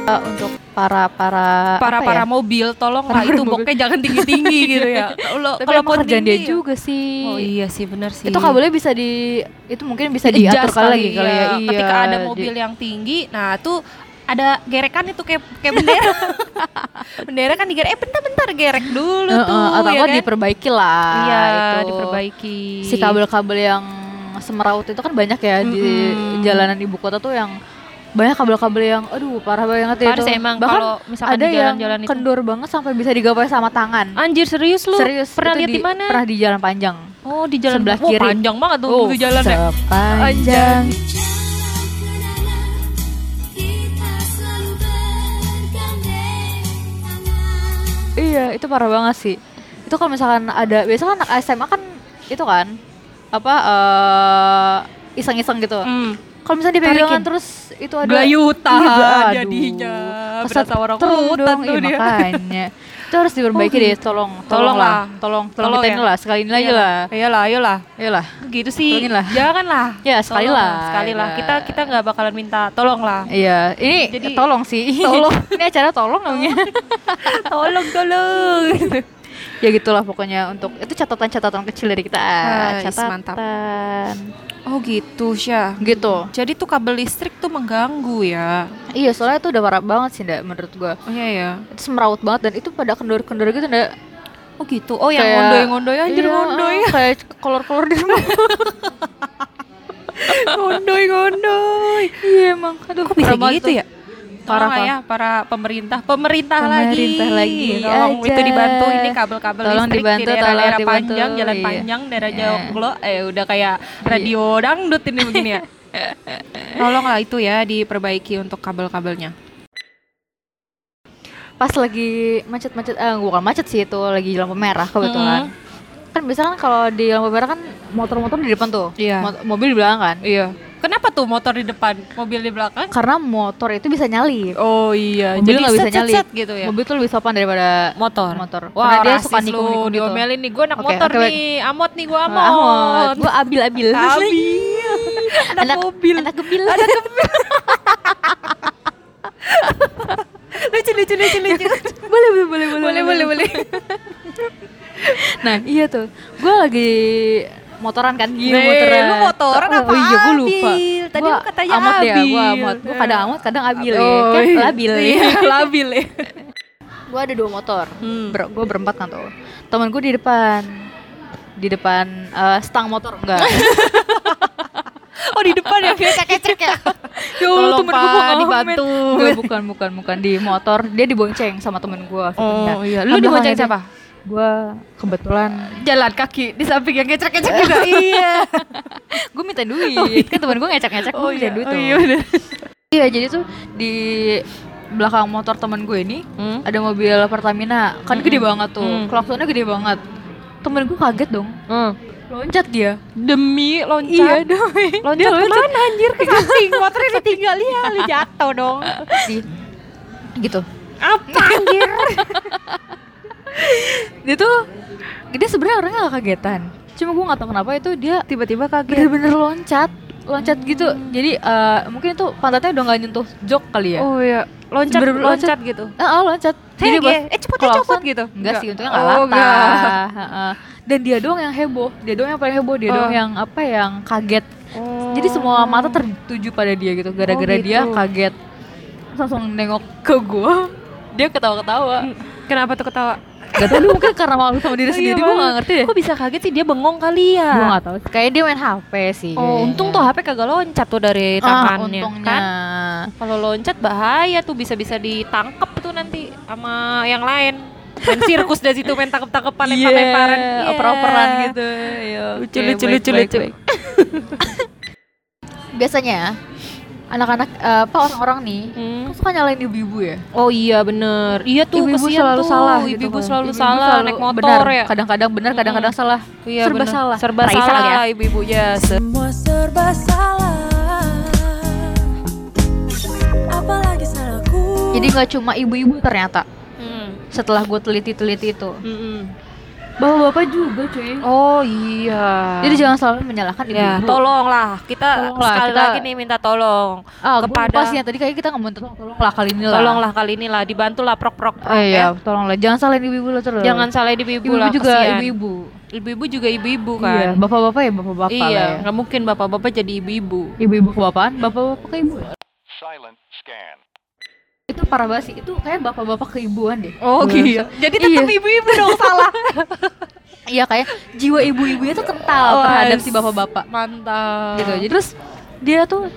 Uh, 0.05 0.21
untuk 0.21 0.53
para 0.77 1.09
para 1.09 1.81
para 1.81 1.97
apa 1.97 2.05
para 2.05 2.23
ya? 2.23 2.29
mobil 2.29 2.77
tolonglah 2.77 3.15
Para 3.15 3.25
itu 3.25 3.41
boknya 3.41 3.73
jangan 3.79 3.99
tinggi 4.05 4.21
tinggi 4.21 4.61
gitu 4.77 4.89
ya 4.91 5.17
kalau 5.17 5.57
kalau 5.57 5.81
kerjaan 5.97 6.21
dia 6.21 6.37
ya- 6.37 6.45
juga 6.45 6.77
sih. 6.77 7.25
oh 7.25 7.41
iya 7.41 7.73
sih 7.73 7.89
benar 7.89 8.13
sih 8.13 8.29
Itu 8.29 8.37
kabelnya 8.37 8.69
bisa 8.69 8.93
di 8.93 9.41
itu 9.65 9.81
mungkin 9.81 10.13
bisa 10.13 10.29
diatur 10.29 10.77
kali 10.77 10.93
lagi 10.93 11.09
kali 11.09 11.25
ya. 11.25 11.33
iya. 11.33 11.47
Iya. 11.57 11.69
ketika 11.73 11.95
ada 12.05 12.17
di- 12.21 12.27
mobil 12.29 12.53
yang 12.53 12.77
tinggi 12.77 13.33
nah 13.33 13.57
tuh 13.57 13.81
ada 14.25 14.59
gerekan 14.65 15.05
itu 15.05 15.21
kayak 15.21 15.43
kayak 15.59 15.75
bendera 15.75 16.13
bendera 17.27 17.53
kan 17.55 17.67
digerek 17.67 17.91
eh 17.91 17.99
bentar-bentar 17.99 18.49
gerek 18.51 18.87
dulu 18.89 19.29
Heeh, 19.29 19.45
tuh 19.45 19.69
atau 19.75 19.91
ya 19.91 20.01
kan? 20.03 20.15
diperbaiki 20.15 20.69
lah. 20.69 21.13
iya 21.21 21.43
itu. 21.47 21.87
diperbaiki 21.87 22.59
Si 22.83 22.95
kabel-kabel 22.97 23.59
yang 23.59 23.85
semeraut 24.37 24.85
itu 24.85 24.97
kan 24.97 25.11
banyak 25.11 25.39
ya 25.39 25.57
di 25.63 25.81
Mm-mm. 26.11 26.41
jalanan 26.41 26.77
ibu 26.77 26.97
kota 26.97 27.17
tuh 27.17 27.31
yang 27.31 27.55
banyak 28.11 28.33
kabel-kabel 28.33 28.83
yang 28.83 29.05
aduh 29.09 29.39
parah 29.39 29.65
banget 29.65 29.99
ya 30.01 30.09
Parah 30.09 30.23
itu. 30.23 30.33
emang 30.33 30.57
Bahkan 30.57 30.71
kalau 30.73 30.95
misalkan 31.05 31.35
ada 31.35 31.45
di 31.45 31.55
jalan-jalan 31.55 31.93
yang 31.93 32.01
itu. 32.01 32.11
kendor 32.11 32.39
banget 32.41 32.69
sampai 32.69 32.93
bisa 32.93 33.11
digapai 33.11 33.47
sama 33.47 33.69
tangan. 33.69 34.07
anjir 34.15 34.47
serius 34.47 34.85
lu 34.85 34.95
Serius 34.95 35.33
pernah 35.33 35.55
lihat 35.55 35.69
di 35.69 35.81
mana 35.81 36.05
Pernah 36.09 36.25
di 36.25 36.37
jalan 36.37 36.59
panjang. 36.59 36.97
Oh, 37.23 37.45
di 37.45 37.57
jalan 37.57 37.81
Sebelah 37.81 37.99
oh, 37.99 38.07
kiri. 38.07 38.21
panjang 38.23 38.57
banget 38.57 38.79
tuh 38.79 38.89
Oh, 38.89 39.05
itu 39.07 39.17
jalannya. 39.19 39.57
sepanjang 39.73 40.83
Iya, 48.15 48.55
itu 48.55 48.67
parah 48.71 48.87
banget 48.87 49.17
sih. 49.19 49.37
Itu 49.85 49.95
kalau 49.99 50.11
misalkan 50.15 50.47
ada, 50.47 50.87
biasa 50.87 51.03
kan 51.03 51.19
anak 51.19 51.31
SMA 51.43 51.67
kan 51.67 51.81
itu 52.31 52.45
kan 52.47 52.67
apa 53.35 53.55
eh 53.59 54.77
iseng-iseng 55.19 55.59
gitu. 55.63 55.79
Hmm. 55.83 56.15
Kalau 56.45 56.61
misalnya 56.61 56.77
dipegangan 56.77 57.09
Tarikin. 57.09 57.25
terus 57.25 57.47
itu 57.81 57.97
ada 57.97 58.13
Gayutan 58.21 58.81
Iya, 58.85 59.17
jadinya. 59.43 59.97
Kesat 60.45 60.67
terus 60.69 61.25
dong, 61.41 61.61
iya, 61.65 61.81
makanya. 61.81 62.65
Itu 63.15 63.23
harus 63.23 63.31
diperbaiki 63.31 63.79
Oh, 63.79 63.83
deh, 63.87 63.95
tolong, 63.95 64.31
Tolong 64.43 64.51
tolong 64.51 64.75
lah. 64.75 64.91
lah, 64.91 65.03
tolong, 65.23 65.45
tolong 65.55 65.71
Tolong 65.71 65.83
kita 65.87 65.95
ya. 65.95 66.03
lah, 66.03 66.17
sekali 66.19 66.41
ini 66.43 66.51
aja 66.51 66.59
Iyalah. 66.59 66.75
lah, 66.75 67.15
Iyalah, 67.15 67.41
ayolah. 67.47 67.79
iyalah. 67.95 68.25
Gitu 68.51 68.71
sih. 68.75 68.91
Tolongin 68.91 69.15
lah. 69.15 69.27
Jangan 69.31 69.65
lah. 69.65 69.87
Ya, 70.03 70.17
sekali 70.19 70.51
Tolong 70.51 70.59
lah. 70.59 70.73
Sekali 70.83 71.13
lah. 71.15 71.29
Kita 71.39 71.55
kita 71.63 71.81
nggak 71.87 72.03
bakalan 72.05 72.35
minta 72.35 72.61
tolong 72.75 72.99
lah. 72.99 73.23
Iya, 73.31 73.79
ini 73.79 74.11
Jadi- 74.11 74.35
tolong 74.35 74.67
sih. 74.67 74.99
Tolong. 74.99 75.31
ini 75.55 75.63
acara 75.63 75.95
tolong 75.95 76.19
namanya. 76.21 76.59
tolong, 77.55 77.87
tolong. 77.95 78.63
ya 79.63 79.69
gitulah 79.71 80.03
pokoknya 80.03 80.51
untuk 80.51 80.75
itu 80.75 80.93
catatan-catatan 80.93 81.63
kecil 81.71 81.87
dari 81.87 82.03
kita. 82.03 82.19
Guys, 82.19 82.91
catatan. 82.91 83.09
mantap. 83.09 83.37
Oh 84.65 84.81
gitu, 84.81 85.37
Syah. 85.37 85.77
Gitu. 85.77 86.15
Jadi 86.33 86.57
tuh 86.57 86.65
kabel 86.65 87.05
listrik 87.05 87.37
tuh 87.37 87.53
mengganggu 87.53 88.25
ya. 88.25 88.65
Iya, 88.97 89.13
soalnya 89.13 89.37
itu 89.37 89.49
udah 89.53 89.61
parah 89.61 89.83
banget 89.85 90.11
sih, 90.17 90.23
Ndak, 90.25 90.41
menurut 90.41 90.73
gua. 90.81 90.93
Oh 91.05 91.13
iya 91.13 91.27
ya. 91.29 91.51
Itu 91.69 91.81
semeraut 91.85 92.21
banget 92.25 92.49
dan 92.49 92.53
itu 92.57 92.69
pada 92.73 92.97
kendor-kendor 92.97 93.53
gitu, 93.53 93.69
Ndak. 93.69 93.93
Oh 94.57 94.65
gitu. 94.65 94.95
Oh 94.97 95.13
yang 95.13 95.27
ngondoy-ngondoy 95.27 95.99
anjir 96.01 96.25
Iya, 96.25 96.33
ngondoy. 96.33 96.77
Kayak 96.95 97.19
kolor-kolor 97.45 97.85
di 97.93 97.97
rumah. 98.01 98.17
ngondoy-ngondoy. 100.57 102.05
iya, 102.25 102.47
emang. 102.57 102.75
Aduh, 102.89 103.05
Kok 103.05 103.17
bisa 103.21 103.35
gitu 103.37 103.69
tuh. 103.69 103.73
ya? 103.77 103.85
Parah, 104.45 104.69
Parah 104.69 104.79
ya 104.79 104.97
para 105.01 105.31
pemerintah, 105.45 105.99
pemerintah, 106.01 106.61
Pemerintah 106.61 107.29
lagi. 107.29 107.33
lagi 107.33 107.69
Tolong 107.81 108.13
aja. 108.15 108.29
itu 108.29 108.41
dibantu 108.43 108.85
ini 108.91 109.09
kabel-kabel 109.11 109.63
Tolong 109.63 109.77
listrik 109.83 109.99
dibantu, 109.99 110.21
di 110.21 110.25
daerah-daerah 110.27 110.55
tolong 110.55 110.77
dibantu, 110.79 111.09
panjang, 111.11 111.31
jalan 111.35 111.55
iya. 111.55 111.65
panjang, 111.65 112.01
daerah 112.07 112.31
Iya. 112.31 112.39
jauh 112.39 112.63
lo 112.75 112.91
eh 113.01 113.21
udah 113.25 113.45
kayak 113.45 113.75
radio 114.03 114.43
dangdut 114.59 115.03
ini 115.03 115.21
begini 115.23 115.51
ya. 115.51 115.61
Tolonglah 116.77 117.19
itu 117.19 117.37
ya 117.39 117.57
diperbaiki 117.63 118.35
untuk 118.39 118.59
kabel-kabelnya. 118.59 119.31
pas 121.55 121.71
lagi 121.71 122.11
macet-macet 122.45 122.95
eh 122.95 123.15
bukan 123.17 123.39
macet 123.39 123.63
sih 123.65 123.81
itu 123.81 123.95
lagi 123.97 124.35
lampu 124.35 124.53
merah 124.55 124.85
kebetulan 124.85 125.55
kan 126.11 126.21
biasa 126.21 126.41
kan 126.45 126.57
kalau 126.57 126.83
di 126.91 127.07
lampu 127.09 127.31
merah 127.31 127.49
kan 127.49 127.61
motor-motor 127.91 128.37
di 128.37 128.51
depan 128.51 128.69
tuh 128.69 128.91
Iya. 128.97 129.23
Mot- 129.23 129.43
mobil 129.45 129.71
di 129.71 129.77
belakang 129.77 130.01
kan 130.01 130.17
Iya. 130.21 130.51
Kenapa 130.85 131.09
tuh 131.09 131.25
motor 131.25 131.57
di 131.57 131.65
depan, 131.65 131.97
mobil 132.13 132.39
di 132.39 132.53
belakang? 132.53 132.93
karena 132.93 133.17
motor 133.17 133.73
itu 133.73 133.89
bisa 133.89 134.05
nyalip 134.05 134.53
Oh 134.55 134.93
iya, 134.93 135.33
Mobil 135.35 135.49
jadi 135.49 135.59
nggak 135.59 135.73
bisa 135.73 135.81
set, 135.81 135.89
set, 135.89 135.97
nyalip. 135.97 136.15
set 136.15 136.27
gitu 136.31 136.53
ya. 136.53 136.67
mobil 136.69 136.83
tuh 136.85 136.95
lebih 136.95 137.09
sopan 137.09 137.33
daripada 137.33 137.69
motor. 137.97 138.33
motor 138.37 138.63
Wah, 138.71 139.01
karena 139.01 139.05
dia 139.11 139.17
suka 139.19 139.39
lu, 139.39 139.47
nikung-nikung 139.47 139.89
gitu 139.89 139.97
diomelin 139.97 140.39
nih. 140.39 140.51
Gue 140.51 140.65
anak 140.67 140.79
Oke, 140.79 140.87
motor 140.87 141.09
baik. 141.11 141.25
nih, 141.25 141.49
amot 141.65 141.91
nih 141.91 142.05
gue 142.05 142.21
Amot. 142.21 142.45
amot. 142.45 143.17
Gua 143.17 143.33
abil-abil 143.35 143.89
Abil. 143.89 144.29
anak, 145.51 145.65
anak 145.65 145.77
mobil. 145.81 146.15
anak 146.15 146.35
gebil 146.37 146.63
Ada 146.63 146.85
kebil. 146.85 147.29
lucu 150.71 150.93
lucu 150.93 151.15
lucu 151.15 151.39
lucu. 151.41 151.67
boleh 152.05 152.29
boleh 152.31 152.47
boleh 152.47 152.67
boleh 152.79 153.03
boleh 153.03 153.25
boleh. 153.27 153.49
nah 155.41 155.57
iya 155.63 155.85
tuh 155.87 156.07
gue 156.37 156.55
lagi 156.55 156.93
motoran 157.77 158.15
kan 158.15 158.31
Iya, 158.31 158.55
motoran 158.61 159.03
lu 159.03 159.15
motoran 159.23 159.69
oh, 159.69 159.79
apa 159.81 159.93
iya 159.93 160.17
gue 160.17 160.35
lupa 160.37 160.71
abil? 160.71 161.05
Tadi 161.07 161.21
Gua 161.21 161.31
lu 161.31 161.41
katanya 161.43 161.73
amot 161.75 161.95
ya 161.97 162.15
gue 162.15 162.21
abil. 162.21 162.45
amot 162.55 162.77
gue 162.81 162.95
kadang 162.97 163.19
amot 163.25 163.41
kadang 163.41 163.65
abil 163.65 163.93
ya 163.93 164.01
Oh, 164.01 164.23
kan 164.31 164.43
iya. 164.43 164.59
labil 164.63 164.91
ya 164.93 165.01
Iya, 165.01 165.27
labil 165.55 165.89
ya. 165.91 166.05
gue 167.05 167.21
ada 167.21 167.33
dua 167.33 167.49
motor 167.49 167.85
Hmm. 167.97 168.29
Ber 168.29 168.43
gue 168.47 168.65
berempat 168.65 168.95
kan 168.97 169.07
tuh 169.07 169.31
temen 169.67 169.89
gue 169.89 170.03
di 170.03 170.13
depan 170.13 170.61
di 171.55 171.69
depan 171.69 172.05
eh, 172.29 172.59
stang 172.61 172.87
motor 172.87 173.15
enggak 173.17 173.39
Oh 175.35 175.43
di 175.43 175.51
depan 175.51 175.79
ya 175.81 175.93
kecek-kecek 175.99 176.59
ya. 176.59 176.75
ya 177.41 177.49
Allah, 177.49 177.77
temen 177.77 177.91
gue 177.93 178.11
nggak 178.13 178.39
dibantu. 178.39 178.87
Bukan 179.37 179.63
bukan 179.67 179.91
bukan 179.97 180.17
di 180.19 180.33
motor 180.37 180.85
dia 180.87 181.07
dibonceng 181.07 181.59
sama 181.59 181.79
temen 181.79 182.05
gue 182.05 182.27
Oh 182.37 182.83
iya, 182.83 183.03
lu 183.03 183.19
dibonceng 183.19 183.55
siapa? 183.57 183.83
Gue 184.25 184.51
kebetulan 184.97 185.51
Jalan 185.83 186.13
kaki 186.13 186.57
di 186.57 186.65
samping 186.65 186.97
yang 186.97 187.05
kecek-kecek 187.07 187.53
juga. 187.55 187.77
iya. 187.89 188.41
gue 189.35 189.45
minta 189.45 189.63
duit. 189.63 190.25
Kan 190.27 190.39
temen 190.39 190.57
gue 190.57 190.69
ngecek-ngecek 190.71 191.13
gue 191.13 191.31
minta 191.31 191.51
duit 191.51 191.67
tuh. 191.67 191.73
Oh 191.73 191.81
iya 191.81 191.97
iya 192.91 193.05
jadi 193.07 193.27
tuh 193.29 193.45
di 193.75 193.93
belakang 194.91 195.27
motor 195.27 195.55
temen 195.55 195.83
gue 195.83 195.99
ini 195.99 196.19
Hmm? 196.35 196.63
ada 196.63 196.79
mobil 196.79 197.13
Pertamina. 197.27 198.01
Kan 198.03 198.21
gede 198.21 198.39
banget 198.39 198.73
tuh. 198.73 198.81
Hmm. 198.83 199.07
klaksonnya 199.07 199.45
gede 199.45 199.63
banget. 199.63 199.99
Temen 200.61 200.83
gue 200.85 200.97
kaget 200.97 201.29
dong. 201.31 201.49
Hmm. 201.67 201.93
loncat 202.25 202.67
dia. 202.67 202.97
Demi 203.13 203.85
loncat. 203.85 204.09
iya 204.09 204.35
dong 204.43 204.73
Loncat 205.07 205.21
Dia 205.21 205.29
ke 205.31 205.47
mana 205.47 205.79
anjir? 205.85 206.11
Ke 206.17 206.25
samping. 206.25 206.71
Motornya 206.73 207.11
ditinggal 207.15 207.57
ya 207.57 207.81
lu 207.87 208.01
jatuh 208.09 208.51
dong. 208.51 208.79
Di- 209.29 209.47
gitu. 210.41 210.61
Apa 210.97 211.41
anjir 211.53 211.89
dia 214.27 214.35
tuh 214.35 214.55
dia 215.35 215.49
sebenarnya 215.51 215.77
orangnya 215.79 216.01
gak 216.07 216.15
kagetan. 216.15 216.61
Cuma 216.95 217.11
gue 217.11 217.25
gak 217.27 217.39
tahu 217.39 217.49
kenapa 217.51 217.71
itu 217.75 217.91
dia 217.95 218.23
tiba-tiba 218.23 218.65
kaget. 218.67 218.91
bener-bener 218.95 219.33
loncat 219.33 219.91
loncat 220.25 220.57
gitu. 220.63 220.89
Jadi 221.11 221.37
eh, 221.37 221.81
mungkin 221.91 222.17
itu 222.17 222.27
pantatnya 222.39 222.71
udah 222.73 222.85
gak 222.87 222.99
nyentuh 223.03 223.27
jok 223.43 223.63
kali 223.71 223.99
ya? 223.99 224.01
Oh 224.01 224.19
iya. 224.19 224.47
Loncat 224.73 224.99
Bener-bener 224.99 225.27
loncat. 225.29 225.59
gitu? 225.61 225.85
Ah, 225.95 226.19
ah, 226.19 226.23
loncat. 226.25 226.55
Jadi 226.75 226.97
pas 226.99 227.15
eh 227.31 227.39
cepet 227.39 227.59
cepet 227.61 228.01
gitu? 228.03 228.25
enggak 228.35 228.55
sih 228.59 228.69
untungnya 228.73 228.91
Oh, 228.91 229.23
gak 229.31 229.39
latah 229.39 230.55
dan 230.89 230.99
dia 231.01 231.17
doang 231.23 231.41
yang 231.41 231.55
heboh. 231.55 231.89
Dia 232.03 232.15
doang 232.15 232.31
yang 232.35 232.41
paling 232.41 232.57
heboh. 232.57 232.77
Dia 232.77 232.91
Oh. 232.91 232.97
doang 232.97 233.15
yang 233.15 233.31
apa 233.35 233.61
yang 233.63 233.91
kaget. 234.03 234.45
Oh. 234.75 235.15
jadi 235.15 235.29
semua 235.31 235.63
mata 235.65 235.87
tertuju 235.87 236.51
pada 236.51 236.75
dia 236.75 236.93
gitu. 236.95 237.15
Gara-gara 237.15 237.55
Oh, 237.55 237.63
dia 237.63 237.81
gitu. 237.83 237.95
kaget. 237.95 238.35
Terus 239.07 239.19
langsung 239.21 239.43
nengok 239.49 239.83
ke 240.03 240.15
gua. 240.21 240.67
Dia 241.15 241.31
ketawa-ketawa. 241.31 242.11
Kenapa 242.45 242.75
tuh 242.75 242.91
ketawa 242.91 243.23
gak 243.55 243.69
tau 243.69 243.81
mungkin 243.81 244.13
karena 244.13 244.35
malu 244.35 244.59
sama 244.59 244.75
diri 244.75 244.89
Iya 244.89 244.97
sendiri 244.97 245.21
gua 245.21 245.35
gak 245.37 245.53
ngerti 245.57 245.73
deh 245.73 245.85
kok 245.85 245.95
bisa 245.95 246.13
kaget 246.13 246.41
sih 246.41 246.51
dia 246.51 246.63
bengong 246.63 246.99
kali 246.99 247.39
ya 247.39 247.51
gua 247.55 247.67
gak 247.73 247.83
tahu 247.83 247.97
kayak 248.09 248.31
dia 248.31 248.43
main 248.43 248.57
HP 248.57 248.93
sih 249.13 249.33
Oh, 249.33 249.41
kayaknya. 249.41 249.65
untung 249.65 249.89
tuh 249.89 250.01
HP 250.01 250.17
kagak 250.21 250.45
loncat 250.45 250.87
tuh 250.87 250.99
dari 250.99 251.29
ah, 251.37 251.45
tangannya 251.45 252.03
untungnya 252.03 252.25
kan. 252.25 252.43
Kalau 253.15 253.37
loncat 253.39 253.77
bahaya 253.79 254.39
tuh 254.41 254.55
bisa-bisa 254.55 254.97
ditangkap 254.97 255.71
tuh 255.77 255.91
nanti 255.91 256.29
sama 256.45 256.75
yang 257.05 257.23
lain. 257.23 257.55
Main 257.97 258.21
sirkus 258.21 258.59
dari 258.59 258.75
situ 258.77 258.91
main 258.93 259.07
tangkep-tangkepan 259.07 259.67
Iya, 259.71 259.87
lempar-lemparan. 259.87 260.39
Iya. 260.41 260.69
oper-operan 260.69 261.29
gitu 261.45 261.67
Iya, 262.03 262.25
Lucu, 262.37 262.51
oke, 262.51 262.67
lucu, 262.67 262.85
baik, 262.85 262.93
lucu, 262.93 263.11
baik, 263.13 263.23
lucu. 263.23 263.39
baik. 263.39 263.55
biasanya 265.75 266.21
anak-anak 267.15 267.49
eh, 267.57 267.83
apa 267.85 267.97
orang-orang 268.03 268.39
nih 268.43 268.63
Hmm. 268.71 269.03
kan 269.05 269.13
suka 269.15 269.31
nyalain 269.31 269.61
ibu-ibu 269.61 269.99
ya 270.01 270.17
Oh 270.33 270.49
iya 270.49 270.79
bener 270.81 271.41
Iya 271.43 271.63
tuh 271.65 271.85
ibu-ibu 271.85 272.07
selalu 272.09 272.41
tuh. 272.41 272.49
salah 272.49 272.79
gitu 272.83 272.99
Ibu-ibu 273.01 273.17
kan. 273.17 273.25
selalu 273.25 273.47
Ibu-ibu 273.47 273.61
salah 273.61 273.87
selalu 273.89 274.05
naik 274.05 274.19
motor 274.19 274.43
benar. 274.43 274.67
ya 274.69 274.85
kadang-kadang 274.85 275.31
benar 275.31 275.53
kadang-kadang 275.53 275.93
salah 275.93 276.21
Iya, 276.43 276.63
serba 276.65 276.77
bener. 276.77 276.89
salah 276.91 277.17
Serba 277.17 277.43
Raisa 277.45 277.63
salah 277.63 277.83
ya 277.85 278.01
ibu-ibu 278.09 278.41
ya 278.43 278.67
Se- 278.77 278.97
Semua 278.97 279.29
serba 279.31 279.87
salah 279.93 280.53
Apalagi 283.49 284.07
salahku 284.07 284.63
jadi 284.93 285.07
nggak 285.09 285.29
cuma 285.31 285.53
ibu-ibu 285.55 285.99
ternyata 286.01 286.43
Hmm. 286.75 287.15
setelah 287.29 287.63
gue 287.63 287.79
teliti-teliti 287.79 288.51
itu 288.51 288.71
Mm-mm. 288.77 289.31
Bapak-bapak 289.95 290.45
juga 290.49 290.83
cuy 290.89 291.13
Oh 291.21 291.61
iya 291.61 292.59
jadi 292.61 292.75
jangan 292.77 292.97
selalu 292.97 293.19
menyalahkan 293.25 293.65
ibu-ibu 293.65 293.87
Ya, 293.97 294.03
tolonglah 294.03 294.69
kita 294.85 295.09
Tolonglah, 295.31 295.49
sekali 295.49 295.71
kita- 295.71 295.81
lagi 295.81 295.99
nih 296.01 296.15
minta 296.15 296.37
tolong 296.37 296.91
ah, 297.21 297.39
kepada- 297.41 297.93
yang 297.93 298.03
tadi 298.03 298.19
kayak 298.19 298.35
kita 298.35 298.49
ngomong 298.51 298.73
tolong 298.73 298.95
tolonglah 298.95 299.33
kali 299.33 299.51
ini 299.53 299.65
lah 299.65 299.75
Tolonglah 299.77 300.11
kali 300.11 300.33
ini 300.35 300.47
lah 300.47 300.63
dibantu 300.63 301.01
lah 301.01 301.15
prok 301.15 301.35
prok 301.35 301.57
oh 301.61 301.77
iya 301.77 302.11
tolonglah 302.17 302.57
jangan 302.57 302.79
salahin 302.81 303.03
ibu-ibu 303.05 303.29
lah 303.31 303.41
terus 303.41 303.63
Jangan 303.63 303.89
salah 303.89 304.11
ibu-ibu 304.13 304.43
ibu-ibu 304.43 304.57
lah 304.57 304.69
juga 304.69 304.91
kasihan. 304.93 305.15
ibu-ibu 305.17 305.53
Ibu-ibu 305.95 306.25
juga 306.27 306.49
ibu-ibu 306.49 306.93
iya 306.99 307.31
kan. 307.31 307.39
bapak-bapak 307.39 307.81
ya 307.81 307.93
bapak-bapak 307.93 308.31
lah 308.33 308.49
Iya, 308.51 308.59
ya. 308.59 308.67
nggak 308.83 308.95
mungkin 308.97 309.21
bapak-bapak 309.23 309.71
jadi 309.73 309.93
ibu-ibu. 309.95 310.43
ibu-ibu 310.57 310.91
kebapaan 310.91 311.39
bapak-bapak 311.39 311.87
ke 311.87 311.97
ibu 312.01 312.17
Silent 312.75 313.15
scan. 313.33 313.79
Itu 314.75 314.83
parah 314.85 315.07
banget 315.07 315.25
sih 315.25 315.35
itu 315.37 315.53
kayak 315.57 315.79
bapak-bapak 315.81 316.29
keibuan 316.31 316.77
deh 316.79 316.91
Oh 316.99 317.23
gitu. 317.25 317.63
Jadi 317.79 317.95
tetap 317.97 318.11
Iya. 318.21 318.35
ibu-ibu 318.35 318.69
dong 318.73 318.93
salah. 318.95 319.31
iya 320.53 320.65
kayak 320.65 320.85
jiwa 321.15 321.41
ibu-ibunya 321.41 321.95
tuh 321.95 322.05
kental 322.05 322.51
Oh, 322.53 322.63
terhadap 322.63 322.99
si 322.99 323.09
bapak-bapak 323.09 323.65
Mantap. 323.65 324.59
gitu 324.59 324.71
jadi 324.77 324.91
terus 324.91 325.09
dia 325.59 325.87
tuh 325.87 326.11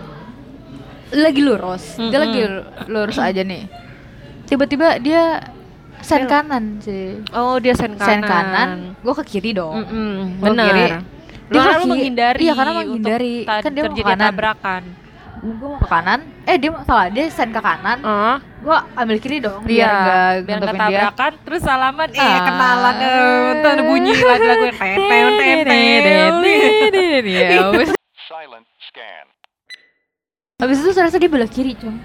lagi 1.09 1.39
lurus 1.39 1.95
dia 1.95 2.11
Mm-mm. 2.11 2.23
lagi 2.25 2.39
lurus 2.85 3.17
aja 3.17 3.39
nih 3.39 3.63
tiba-tiba 4.43 4.97
dia 4.97 5.39
sen 5.97 6.23
kanan 6.23 6.77
sih. 6.79 7.19
Oh, 7.31 7.57
dia 7.57 7.73
sen 7.73 7.93
kanan. 7.93 8.05
Sen 8.07 8.21
kanan, 8.21 8.69
gue 8.95 9.13
ke 9.15 9.23
kiri 9.27 9.51
dong. 9.51 9.81
Mm-mm, 9.81 10.37
Gua 10.37 10.45
benar. 10.47 10.65
kiri. 10.69 10.83
Dia 10.85 11.01
Dia 11.49 11.61
karena 11.65 11.77
menghindari. 11.83 12.39
Iya, 12.39 12.53
karena 12.53 12.71
menghindari. 12.75 13.35
Kan 13.43 13.71
dia 13.73 13.83
mau 13.83 13.91
ke 13.91 14.03
kanan. 14.05 14.19
tabrakan. 14.21 14.83
Gue 15.41 15.67
mau 15.67 15.75
ke 15.75 15.87
kanan. 15.89 16.19
Eh 16.45 16.55
dia 16.55 16.69
salah 16.85 17.07
dia 17.09 17.25
sen 17.27 17.49
ke 17.49 17.59
kanan. 17.59 17.97
Ah, 18.03 18.37
Gue 18.67 18.77
ambil 18.93 19.17
kiri 19.17 19.37
dong. 19.39 19.63
iya, 19.63 19.63
Biar 19.63 19.87
gak 19.87 20.03
biar 20.03 20.27
nggak 20.27 20.43
gantungin 20.43 20.75
dia. 20.75 20.99
tabrakan, 21.07 21.31
terus 21.39 21.61
salaman, 21.63 22.09
eh 22.11 22.19
Ah. 22.19 22.39
kenalan, 22.43 22.95
eh, 22.97 23.55
ntar 23.55 23.71
ada 23.71 23.83
bunyi 23.85 24.11
lagu-lagu 24.11 24.65
yang 24.65 24.75
tetel, 24.77 25.27
tetel. 25.39 26.35
Iya, 27.23 27.59
wes. 27.71 27.89
Silent 28.19 28.67
scan. 28.83 29.25
Habis 30.57 30.77
itu 30.77 30.89
ternyata 30.91 31.15
dia 31.15 31.31
belok 31.31 31.47
kiri, 31.49 31.73
cung. 31.73 31.95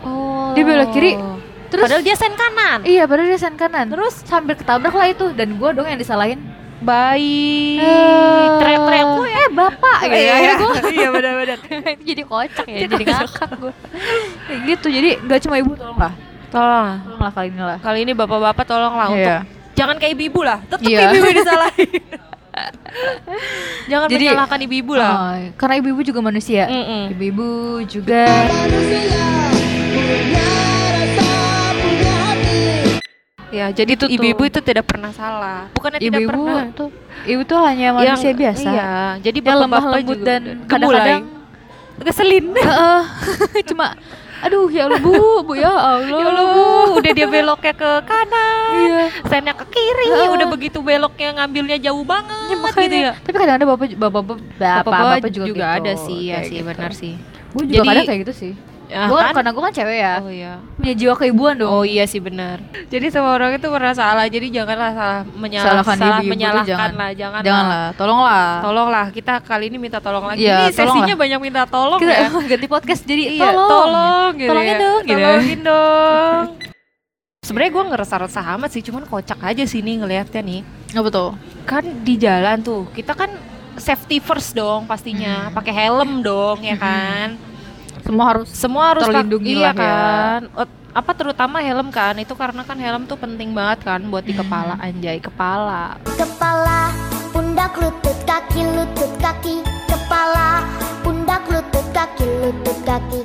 Oh. 0.00 0.54
Dia 0.54 0.62
belok 0.62 0.90
kiri. 0.92 1.18
Terus 1.66 1.90
Padahal 1.90 2.06
dia 2.06 2.14
sen 2.14 2.34
kanan. 2.34 2.78
Iya, 2.86 3.02
padahal 3.04 3.26
dia 3.26 3.40
sen 3.40 3.54
kanan. 3.56 3.86
Terus 3.90 4.14
sambil 4.22 4.54
ketabrak 4.54 4.94
lah 4.94 5.10
itu 5.10 5.34
dan 5.34 5.58
gue 5.58 5.70
dong 5.74 5.88
yang 5.88 5.98
disalahin. 5.98 6.38
Baik. 6.84 7.80
Eh, 7.80 8.46
Teriak-teriak 8.54 9.06
gue 9.10 9.28
eh 9.30 9.48
bapak 9.50 9.98
gitu. 10.02 10.14
Iya, 10.14 10.30
Akhirnya 10.30 10.54
gua 10.54 10.72
iya 10.94 11.08
benar-benar. 11.08 11.58
jadi 12.08 12.22
kocak 12.22 12.66
ya, 12.66 12.78
jadi 12.86 13.04
ngakak 13.04 13.50
gue. 13.56 13.72
Kayak 14.44 14.60
gitu. 14.68 14.86
Jadi 14.90 15.10
nggak 15.18 15.40
cuma 15.42 15.54
ibu 15.56 15.72
tolong 15.72 15.96
lah. 15.96 16.12
Tolong. 16.48 16.90
Tolong 17.00 17.20
lah 17.20 17.32
kali 17.32 17.48
ini 17.48 17.62
lah. 17.62 17.78
Kali 17.80 17.98
ini 18.02 18.12
bapak-bapak 18.12 18.64
tolonglah 18.64 19.08
untuk 19.08 19.24
Iya. 19.24 19.38
jangan 19.74 19.96
kayak 19.96 20.12
ibu-ibu 20.12 20.40
lah. 20.44 20.58
Tetap 20.62 20.84
Iya. 20.84 21.00
ibu-ibu 21.08 21.28
disalahin. 21.34 21.90
jangan 23.90 24.06
Jadi- 24.06 24.26
menyalahkan 24.28 24.58
ibu-ibu 24.62 24.92
lah. 24.94 25.12
Oh, 25.12 25.34
karena 25.56 25.74
ibu-ibu 25.80 26.00
juga 26.04 26.20
manusia. 26.20 26.68
Mm-mm. 26.68 27.02
Ibu-ibu 27.10 27.48
juga 27.88 28.22
Ya, 33.54 33.66
jadi 33.70 33.94
Itu 33.94 34.04
tuh. 34.04 34.08
ibu-ibu 34.10 34.42
itu 34.44 34.58
tidak 34.58 34.82
pernah 34.84 35.14
salah. 35.14 35.70
Tidak 35.70 36.02
ibu-ibu 36.02 36.42
pernah. 36.42 36.74
tuh 36.74 36.90
ibu 37.22 37.42
tuh 37.46 37.58
hanya 37.62 37.94
manusia 37.94 38.34
Yang- 38.34 38.40
biasa. 38.42 38.66
Iya, 38.66 38.90
jadi 39.22 39.38
Yang 39.38 39.58
lemah 39.62 39.82
lembut 39.86 40.02
juga 40.10 40.26
dan 40.26 40.42
kadang-kadang 40.66 41.22
ngeselin. 41.96 42.44
Heeh. 42.50 43.00
cuma 43.70 43.94
aduh 44.42 44.66
ya 44.68 44.84
Allah 44.84 45.00
bu, 45.00 45.14
bu 45.40 45.54
ya 45.54 45.70
Allah. 45.70 46.18
Ya 46.20 46.26
Allah 46.28 46.46
bu, 46.50 46.64
udah 46.98 47.12
dia 47.14 47.24
beloknya 47.24 47.72
ke 47.72 47.90
kanan, 48.04 48.72
Iya. 48.76 49.02
sennya 49.24 49.54
ke 49.54 49.64
kiri, 49.64 50.06
Heeh. 50.10 50.28
udah 50.34 50.46
begitu 50.50 50.78
beloknya 50.82 51.28
ngambilnya 51.38 51.78
jauh 51.80 52.04
banget 52.04 52.50
Ya, 52.50 52.56
makanya. 52.58 52.84
gitu 52.84 52.96
ya. 52.98 53.12
Tapi 53.22 53.36
kadang-kadang 53.38 53.68
bapak 53.70 53.86
bapak 53.94 54.10
bapak, 54.20 54.36
bapak, 54.84 54.92
bapak 55.16 55.30
juga, 55.32 55.48
gitu. 55.48 55.62
ada 55.80 55.92
sih, 55.96 56.20
ya 56.28 56.42
Kayak 56.42 56.44
sih, 56.44 56.56
gitu. 56.58 56.68
benar 56.68 56.90
sih. 56.92 57.12
Gue 57.54 57.64
juga 57.64 57.76
Jadi- 57.78 57.88
kadang 57.88 58.04
kayak 58.04 58.20
gitu 58.26 58.34
sih. 58.34 58.52
Ya, 58.94 59.10
Gua 59.10 59.18
kan, 59.20 59.34
karena 59.34 59.50
gue 59.50 59.62
kan 59.64 59.74
cewek 59.74 59.98
ya, 59.98 60.14
Oh 60.16 60.30
iya. 60.30 60.52
punya 60.76 60.94
jiwa 60.94 61.14
keibuan 61.14 61.54
dong. 61.56 61.66
Oh 61.68 61.82
iya 61.82 62.06
sih 62.06 62.18
benar. 62.18 62.62
Jadi 62.86 63.10
semua 63.10 63.34
orang 63.34 63.50
itu 63.52 63.66
pernah 63.66 63.90
salah. 63.90 64.22
Jadi 64.24 64.46
janganlah 64.48 64.90
salah 64.92 65.20
menyalah, 65.28 65.66
Salahkan 65.82 65.96
salah 65.98 66.16
tuh 66.16 66.30
menyalahkan 66.30 66.68
jangan. 66.68 66.90
lah, 66.94 67.10
jangan. 67.12 67.40
Janganlah, 67.42 67.86
tolonglah. 67.94 68.50
Tolonglah 68.60 69.06
kita 69.10 69.34
kali 69.40 69.64
ini 69.66 69.76
minta 69.76 69.98
tolong 69.98 70.22
lagi. 70.24 70.40
Iya, 70.40 70.56
ini 70.60 70.70
sesinya 70.70 70.86
tolonglah. 70.94 71.18
banyak 71.18 71.38
minta 71.42 71.62
tolong 71.66 71.98
Kita 71.98 72.14
ya. 72.14 72.28
ganti 72.46 72.66
podcast 72.66 73.02
jadi 73.02 73.24
Iya, 73.32 73.42
tolong. 73.44 73.68
tolong 73.68 74.30
gitu 74.32 74.48
Tolongin 74.48 74.70
ya. 74.70 74.78
dong, 74.78 75.00
gitu. 75.02 75.18
Tolongin 75.18 75.60
dong. 75.60 76.44
Sebenarnya 77.42 77.72
gue 77.72 77.84
ngerasa-rasa 77.90 78.40
amat 78.54 78.70
sih, 78.70 78.80
cuman 78.80 79.04
kocak 79.04 79.36
aja 79.42 79.64
sih 79.64 79.80
nih 79.80 80.00
ngelihatnya 80.00 80.40
nih. 80.40 80.60
Apa 80.94 81.08
tuh? 81.08 81.30
Kan 81.64 81.82
di 82.00 82.16
jalan 82.16 82.62
tuh, 82.62 82.88
kita 82.90 83.12
kan 83.12 83.28
safety 83.74 84.16
first 84.16 84.54
dong 84.54 84.86
pastinya, 84.86 85.50
Hmm. 85.50 85.52
pakai 85.52 85.74
helm 85.74 86.22
dong 86.22 86.62
ya 86.62 86.72
kan. 86.74 87.36
Semua 88.04 88.24
harus 88.30 88.48
Semua 88.52 88.84
harus 88.92 89.02
Terlindungi 89.02 89.48
iya 89.50 89.72
lah 89.72 89.74
ya. 89.74 89.80
kan. 89.80 90.40
Apa 90.94 91.10
terutama 91.10 91.58
helm 91.58 91.90
kan, 91.90 92.14
itu 92.14 92.30
karena 92.32 92.62
kan 92.62 92.76
helm 92.76 93.02
tuh 93.04 93.16
penting 93.16 93.50
banget 93.50 93.82
kan 93.82 93.98
buat 94.06 94.22
di 94.22 94.30
Hmm. 94.30 94.44
kepala 94.44 94.74
anjay, 94.78 95.18
kepala. 95.18 95.98
Kepala, 96.06 96.92
pundak, 97.32 97.74
lutut, 97.74 98.14
kaki, 98.22 98.62
lutut, 98.68 99.10
kaki 99.18 99.58
Kepala, 99.88 100.62
pundak, 101.02 101.42
lutut, 101.48 101.82
kaki, 101.90 102.22
lutut, 102.38 102.78
kaki 102.84 103.20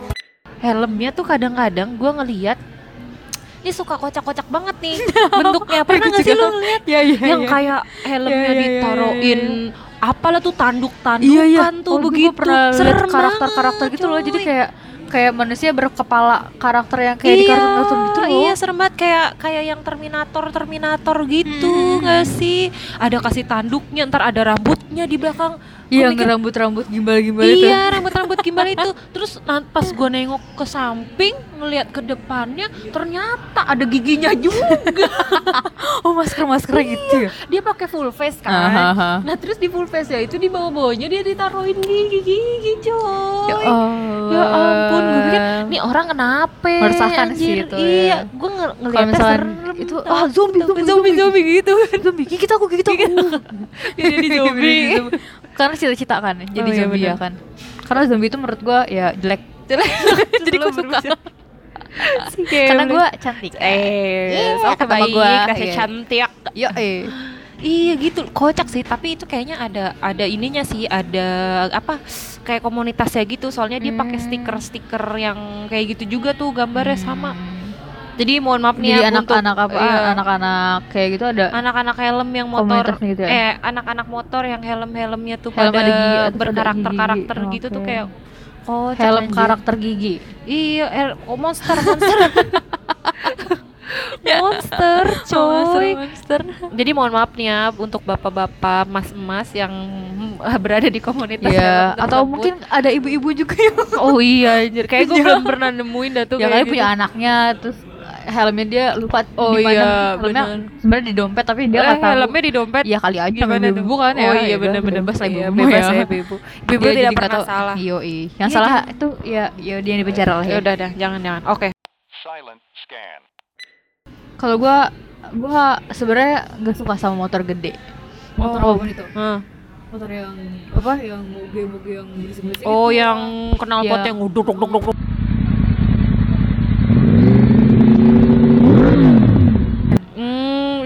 Helmnya 0.57 1.11
tuh 1.11 1.23
kadang-kadang 1.23 1.93
gue 1.93 2.11
ngeliat 2.11 2.57
ini 3.59 3.75
suka 3.75 3.99
kocak-kocak 3.99 4.47
banget 4.47 4.71
nih 4.79 4.97
bentuknya. 5.35 5.83
Pernah 5.83 6.07
nggak 6.09 6.23
sih 6.23 6.31
lu 6.31 6.47
ngeliat 6.49 6.81
Iya 6.85 6.99
iya. 7.05 7.19
yang 7.27 7.43
kayak 7.43 7.81
helmnya 8.01 8.39
iya, 8.39 8.49
iya, 8.49 8.61
ditaruhin 8.79 9.41
apalah 9.99 10.39
tuh 10.39 10.55
tanduk-tandukan 10.55 11.43
iya 11.43 11.43
iya. 11.45 11.83
tuh 11.83 11.91
Oh, 11.91 11.99
begitu. 11.99 12.31
pernah 12.31 12.71
lihat 12.71 13.03
karakter-karakter 13.05 13.85
banget, 13.85 13.95
gitu 13.99 14.05
loh. 14.07 14.19
Jadi 14.23 14.39
kayak 14.39 14.69
kayak 15.09 15.31
manusia 15.33 15.73
berkepala 15.73 16.53
karakter 16.55 16.97
yang 17.01 17.17
kayak 17.17 17.35
di 17.35 17.43
iya, 17.43 17.57
kartun-kartun 17.57 17.99
gitu 18.05 18.19
loh. 18.21 18.29
Iya 18.29 18.51
serem 18.53 18.77
banget 18.77 18.95
kayak 18.95 19.27
kayak 19.37 19.63
yang 19.65 19.79
Terminator 19.81 20.43
Terminator 20.53 21.17
gitu 21.25 21.69
Hmm. 21.69 21.99
nggak 22.05 22.25
sih? 22.29 22.69
Ada 22.95 23.17
kasih 23.19 23.43
tanduknya, 23.43 24.05
ntar 24.05 24.21
ada 24.23 24.53
rambutnya 24.53 25.03
di 25.03 25.17
belakang. 25.17 25.57
Iya, 25.89 26.13
rambut-rambut 26.13 26.85
gimbal-gimbal 26.85 27.43
itu. 27.43 27.65
Iya 27.65 27.89
rambut-rambut 27.89 28.37
gimbal 28.39 28.69
itu 28.69 28.89
Terus 29.09 29.41
pas 29.43 29.83
gue 29.83 30.07
nengok 30.07 30.37
ke 30.53 30.61
samping 30.63 31.33
Ngeliat 31.57 31.89
ke 31.89 31.99
depannya 31.99 32.69
Ternyata 32.87 33.65
ada 33.65 33.83
giginya 33.83 34.29
juga 34.31 34.69
Oh, 36.05 36.15
masker-masker 36.15 36.75
gitu 36.79 37.15
ya. 37.27 37.31
Dia 37.49 37.59
pakai 37.59 37.85
full 37.85 38.07
face 38.09 38.39
kan 38.39 38.53
Ahaha. 38.53 39.11
Nah 39.19 39.35
terus 39.35 39.57
di 39.57 39.67
full 39.67 39.83
face 39.83 40.07
ya 40.09 40.19
itu 40.19 40.37
di 40.37 40.47
bawah-bawahnya 40.47 41.07
dia 41.07 41.21
ditaruhin 41.21 41.75
gigi-gigi 41.75 42.73
coy 42.81 43.49
Ya 43.49 43.55
Allah. 43.59 44.29
Ya 44.29 44.43
ampun, 44.45 45.03
gue 45.03 45.19
pikir 45.19 45.41
nih 45.67 45.81
orang 45.81 46.05
kenapa? 46.07 46.69
Meresahkan 46.69 47.27
sih 47.33 47.49
anjir?" 47.49 47.65
itu, 47.65 47.75
Iya, 47.75 48.05
ya. 48.05 48.17
gue 48.29 48.49
ng 48.49 48.61
ngeliatnya 48.79 49.17
serem. 49.17 49.49
itu 49.75 49.95
ah 49.99 50.25
zombie 50.29 50.61
zombie 50.61 50.85
zombie, 50.85 51.13
zombie 51.17 51.43
gitu 51.57 51.71
kan. 51.73 51.97
zombie 52.05 52.25
gigit 52.27 52.51
aku 52.51 52.65
gigit 52.69 52.87
aku 52.87 53.03
jadi 53.99 54.27
zombie. 54.37 54.83
Karena 55.59 55.75
cita-cita 55.75 56.15
kan 56.17 56.35
jadi 56.47 56.63
Oh, 56.63 56.71
iya, 56.71 56.79
zombie 56.87 57.03
ya 57.03 57.13
kan 57.19 57.33
karena 57.83 58.01
zombie 58.07 58.29
itu 58.31 58.37
menurut 58.39 58.61
gua 58.63 58.79
ya 58.87 59.11
jelek 59.13 59.41
jadi 60.45 60.55
gua 60.57 60.71
suka. 60.71 60.97
karena 62.69 62.83
gua 62.87 63.05
cantik 63.17 63.53
eh, 63.59 64.55
oke 64.55 64.77
kata 64.77 64.85
baik, 64.87 65.11
gua, 65.11 65.31
kasih 65.51 65.67
iya. 65.67 65.75
cantik. 65.75 66.29
ya 66.55 66.69
eh 66.73 67.05
Iya 67.59 67.99
gitu, 67.99 68.23
kocak 68.31 68.71
sih. 68.71 68.87
Tapi 68.87 69.19
itu 69.19 69.27
kayaknya 69.27 69.59
ada 69.59 69.91
ada 69.99 70.23
ininya 70.23 70.63
sih, 70.63 70.87
ada 70.87 71.27
apa 71.75 71.99
kayak 72.47 72.63
komunitasnya 72.63 73.27
gitu. 73.27 73.51
Soalnya 73.51 73.83
dia 73.83 73.91
pakai 73.91 74.15
Hmm. 74.15 74.25
stiker-stiker 74.31 75.03
yang 75.19 75.67
kayak 75.67 75.99
gitu 75.99 76.15
juga 76.19 76.31
tuh 76.31 76.55
gambarnya 76.55 76.95
sama. 76.95 77.35
Jadi 78.19 78.33
mohon 78.37 78.59
maaf 78.59 78.75
nih 78.75 78.89
ya 78.93 79.07
anak-anak 79.07 79.55
apa 79.57 79.79
iya, 79.79 79.99
anak-anak 80.11 80.79
kayak 80.91 81.07
gitu 81.15 81.25
ada 81.25 81.45
anak-anak 81.51 81.95
helm 81.97 82.29
yang 82.29 82.47
motor 82.47 82.83
gitu 82.99 83.21
ya 83.23 83.29
eh 83.29 83.51
anak-anak 83.61 84.07
motor 84.07 84.43
yang 84.43 84.59
helm-helmnya 84.59 85.35
tuh 85.37 85.51
Helm 85.51 85.71
pada 85.71 85.87
gigi, 85.87 86.35
berkarakter-karakter 86.35 87.37
gitu 87.49 87.67
tuh 87.69 87.79
Oke. 87.79 87.87
kayak 87.87 88.05
kocak 88.61 88.99
helm 88.99 89.25
karakter 89.29 89.73
gigi 89.75 90.15
Iya, 90.43 90.85
el- 90.91 91.17
oh, 91.23 91.37
monster, 91.37 91.77
monster. 91.87 92.17
monster, 94.19 95.03
coy. 95.25 95.89
monster 95.95 96.39
Jadi 96.69 96.91
mohon 96.91 97.11
maaf 97.11 97.33
nih 97.33 97.47
ya 97.47 97.59
untuk 97.71 98.01
bapak-bapak, 98.03 98.85
mas-mas 98.85 99.49
yang 99.51 99.71
berada 100.63 100.87
di 100.87 100.99
komunitas 100.99 101.49
ya 101.49 101.95
helm 101.95 102.03
atau 102.03 102.19
tersebut. 102.19 102.29
mungkin 102.29 102.53
ada 102.67 102.89
ibu-ibu 102.89 103.29
juga 103.33 103.55
yang 103.55 103.77
oh 103.97 104.19
iya 104.19 104.61
anjir, 104.61 104.85
kayak 104.85 105.07
gue 105.07 105.15
Iya. 105.15 105.23
belum 105.29 105.43
pernah 105.43 105.69
nemuin 105.71 106.11
dah 106.13 106.25
tuh 106.25 106.37
yang 106.37 106.49
kayak 106.49 106.61
kali 106.61 106.69
punya 106.69 106.83
gitu. 106.83 106.95
anaknya 106.95 107.33
terus 107.55 107.77
helmnya 108.21 108.65
dia 108.65 108.85
lupa 108.93 109.23
Oh 109.33 109.51
di 109.51 109.61
mana 109.61 109.71
iya, 109.71 109.87
helmnya 110.13 110.43
bener. 110.45 110.59
sebenarnya 110.75 111.05
di 111.05 111.13
dompet 111.13 111.43
tapi 111.43 111.61
dia 111.65 111.79
Eh, 111.79 111.83
nggak 111.83 111.97
tahu 111.97 112.11
helmnya 112.11 112.41
di 112.41 112.51
dompet. 112.51 112.83
Iya 112.83 112.97
kali 112.97 113.17
aja 113.17 113.39
Gimana 113.39 113.65
tuh? 113.69 113.79
ibu 113.79 113.95
kan 113.95 114.13
ya. 114.13 114.21
Oh 114.21 114.33
iya 114.33 114.41
Ya 114.41 114.47
udah, 114.49 114.59
benar-benar 114.61 115.01
bebas 115.01 115.17
lah 115.17 115.27
Iya, 115.27 115.45
ibu. 115.45 115.55
bebas 115.55 115.83
ya 115.85 116.03
ibu. 116.03 116.35
Ibu 116.65 116.81
Dia 116.81 116.93
tidak 116.93 117.11
pernah 117.13 117.31
tahu. 117.31 117.43
salah. 117.45 117.75
Yoi. 117.75 118.17
Yang 118.33 118.49
Iya, 118.49 118.55
salah 118.55 118.71
itu 118.85 119.07
ya 119.23 119.43
ya 119.57 119.75
dia 119.79 119.91
yang 119.91 120.01
dipenjara 120.01 120.33
lah 120.33 120.45
Ya 120.45 120.51
ya. 120.51 120.59
udah 120.59 120.73
dah, 120.75 120.91
jangan 120.93 121.19
jangan. 121.19 121.41
Oke. 121.47 121.67
Silent 122.11 122.61
scan. 122.77 123.21
Kalau 124.35 124.55
gua 124.55 124.77
gua 125.31 125.63
sebenarnya 125.89 126.35
nggak 126.57 126.75
suka 126.75 126.95
sama 126.95 127.15
motor 127.17 127.43
gede. 127.43 127.75
Motor 128.35 128.59
Oh. 128.59 128.71
apa 128.71 128.79
pun 128.79 128.87
itu. 128.87 129.05
Hah. 129.13 129.37
Motor 129.89 130.05
yang 130.07 130.31
apa? 130.71 130.93
Yang 130.97 131.21
moge-moge 131.27 131.91
yang 131.91 132.07
berisik-berisik. 132.13 132.63
Oh, 132.63 132.87
itu. 132.87 132.99
yang 132.99 133.17
kenal 133.55 133.81
pot 133.83 133.99
Iya. 133.99 134.07
yang 134.07 134.17
nguduk 134.17 134.45
duk 134.47 134.57
duk 134.61 134.85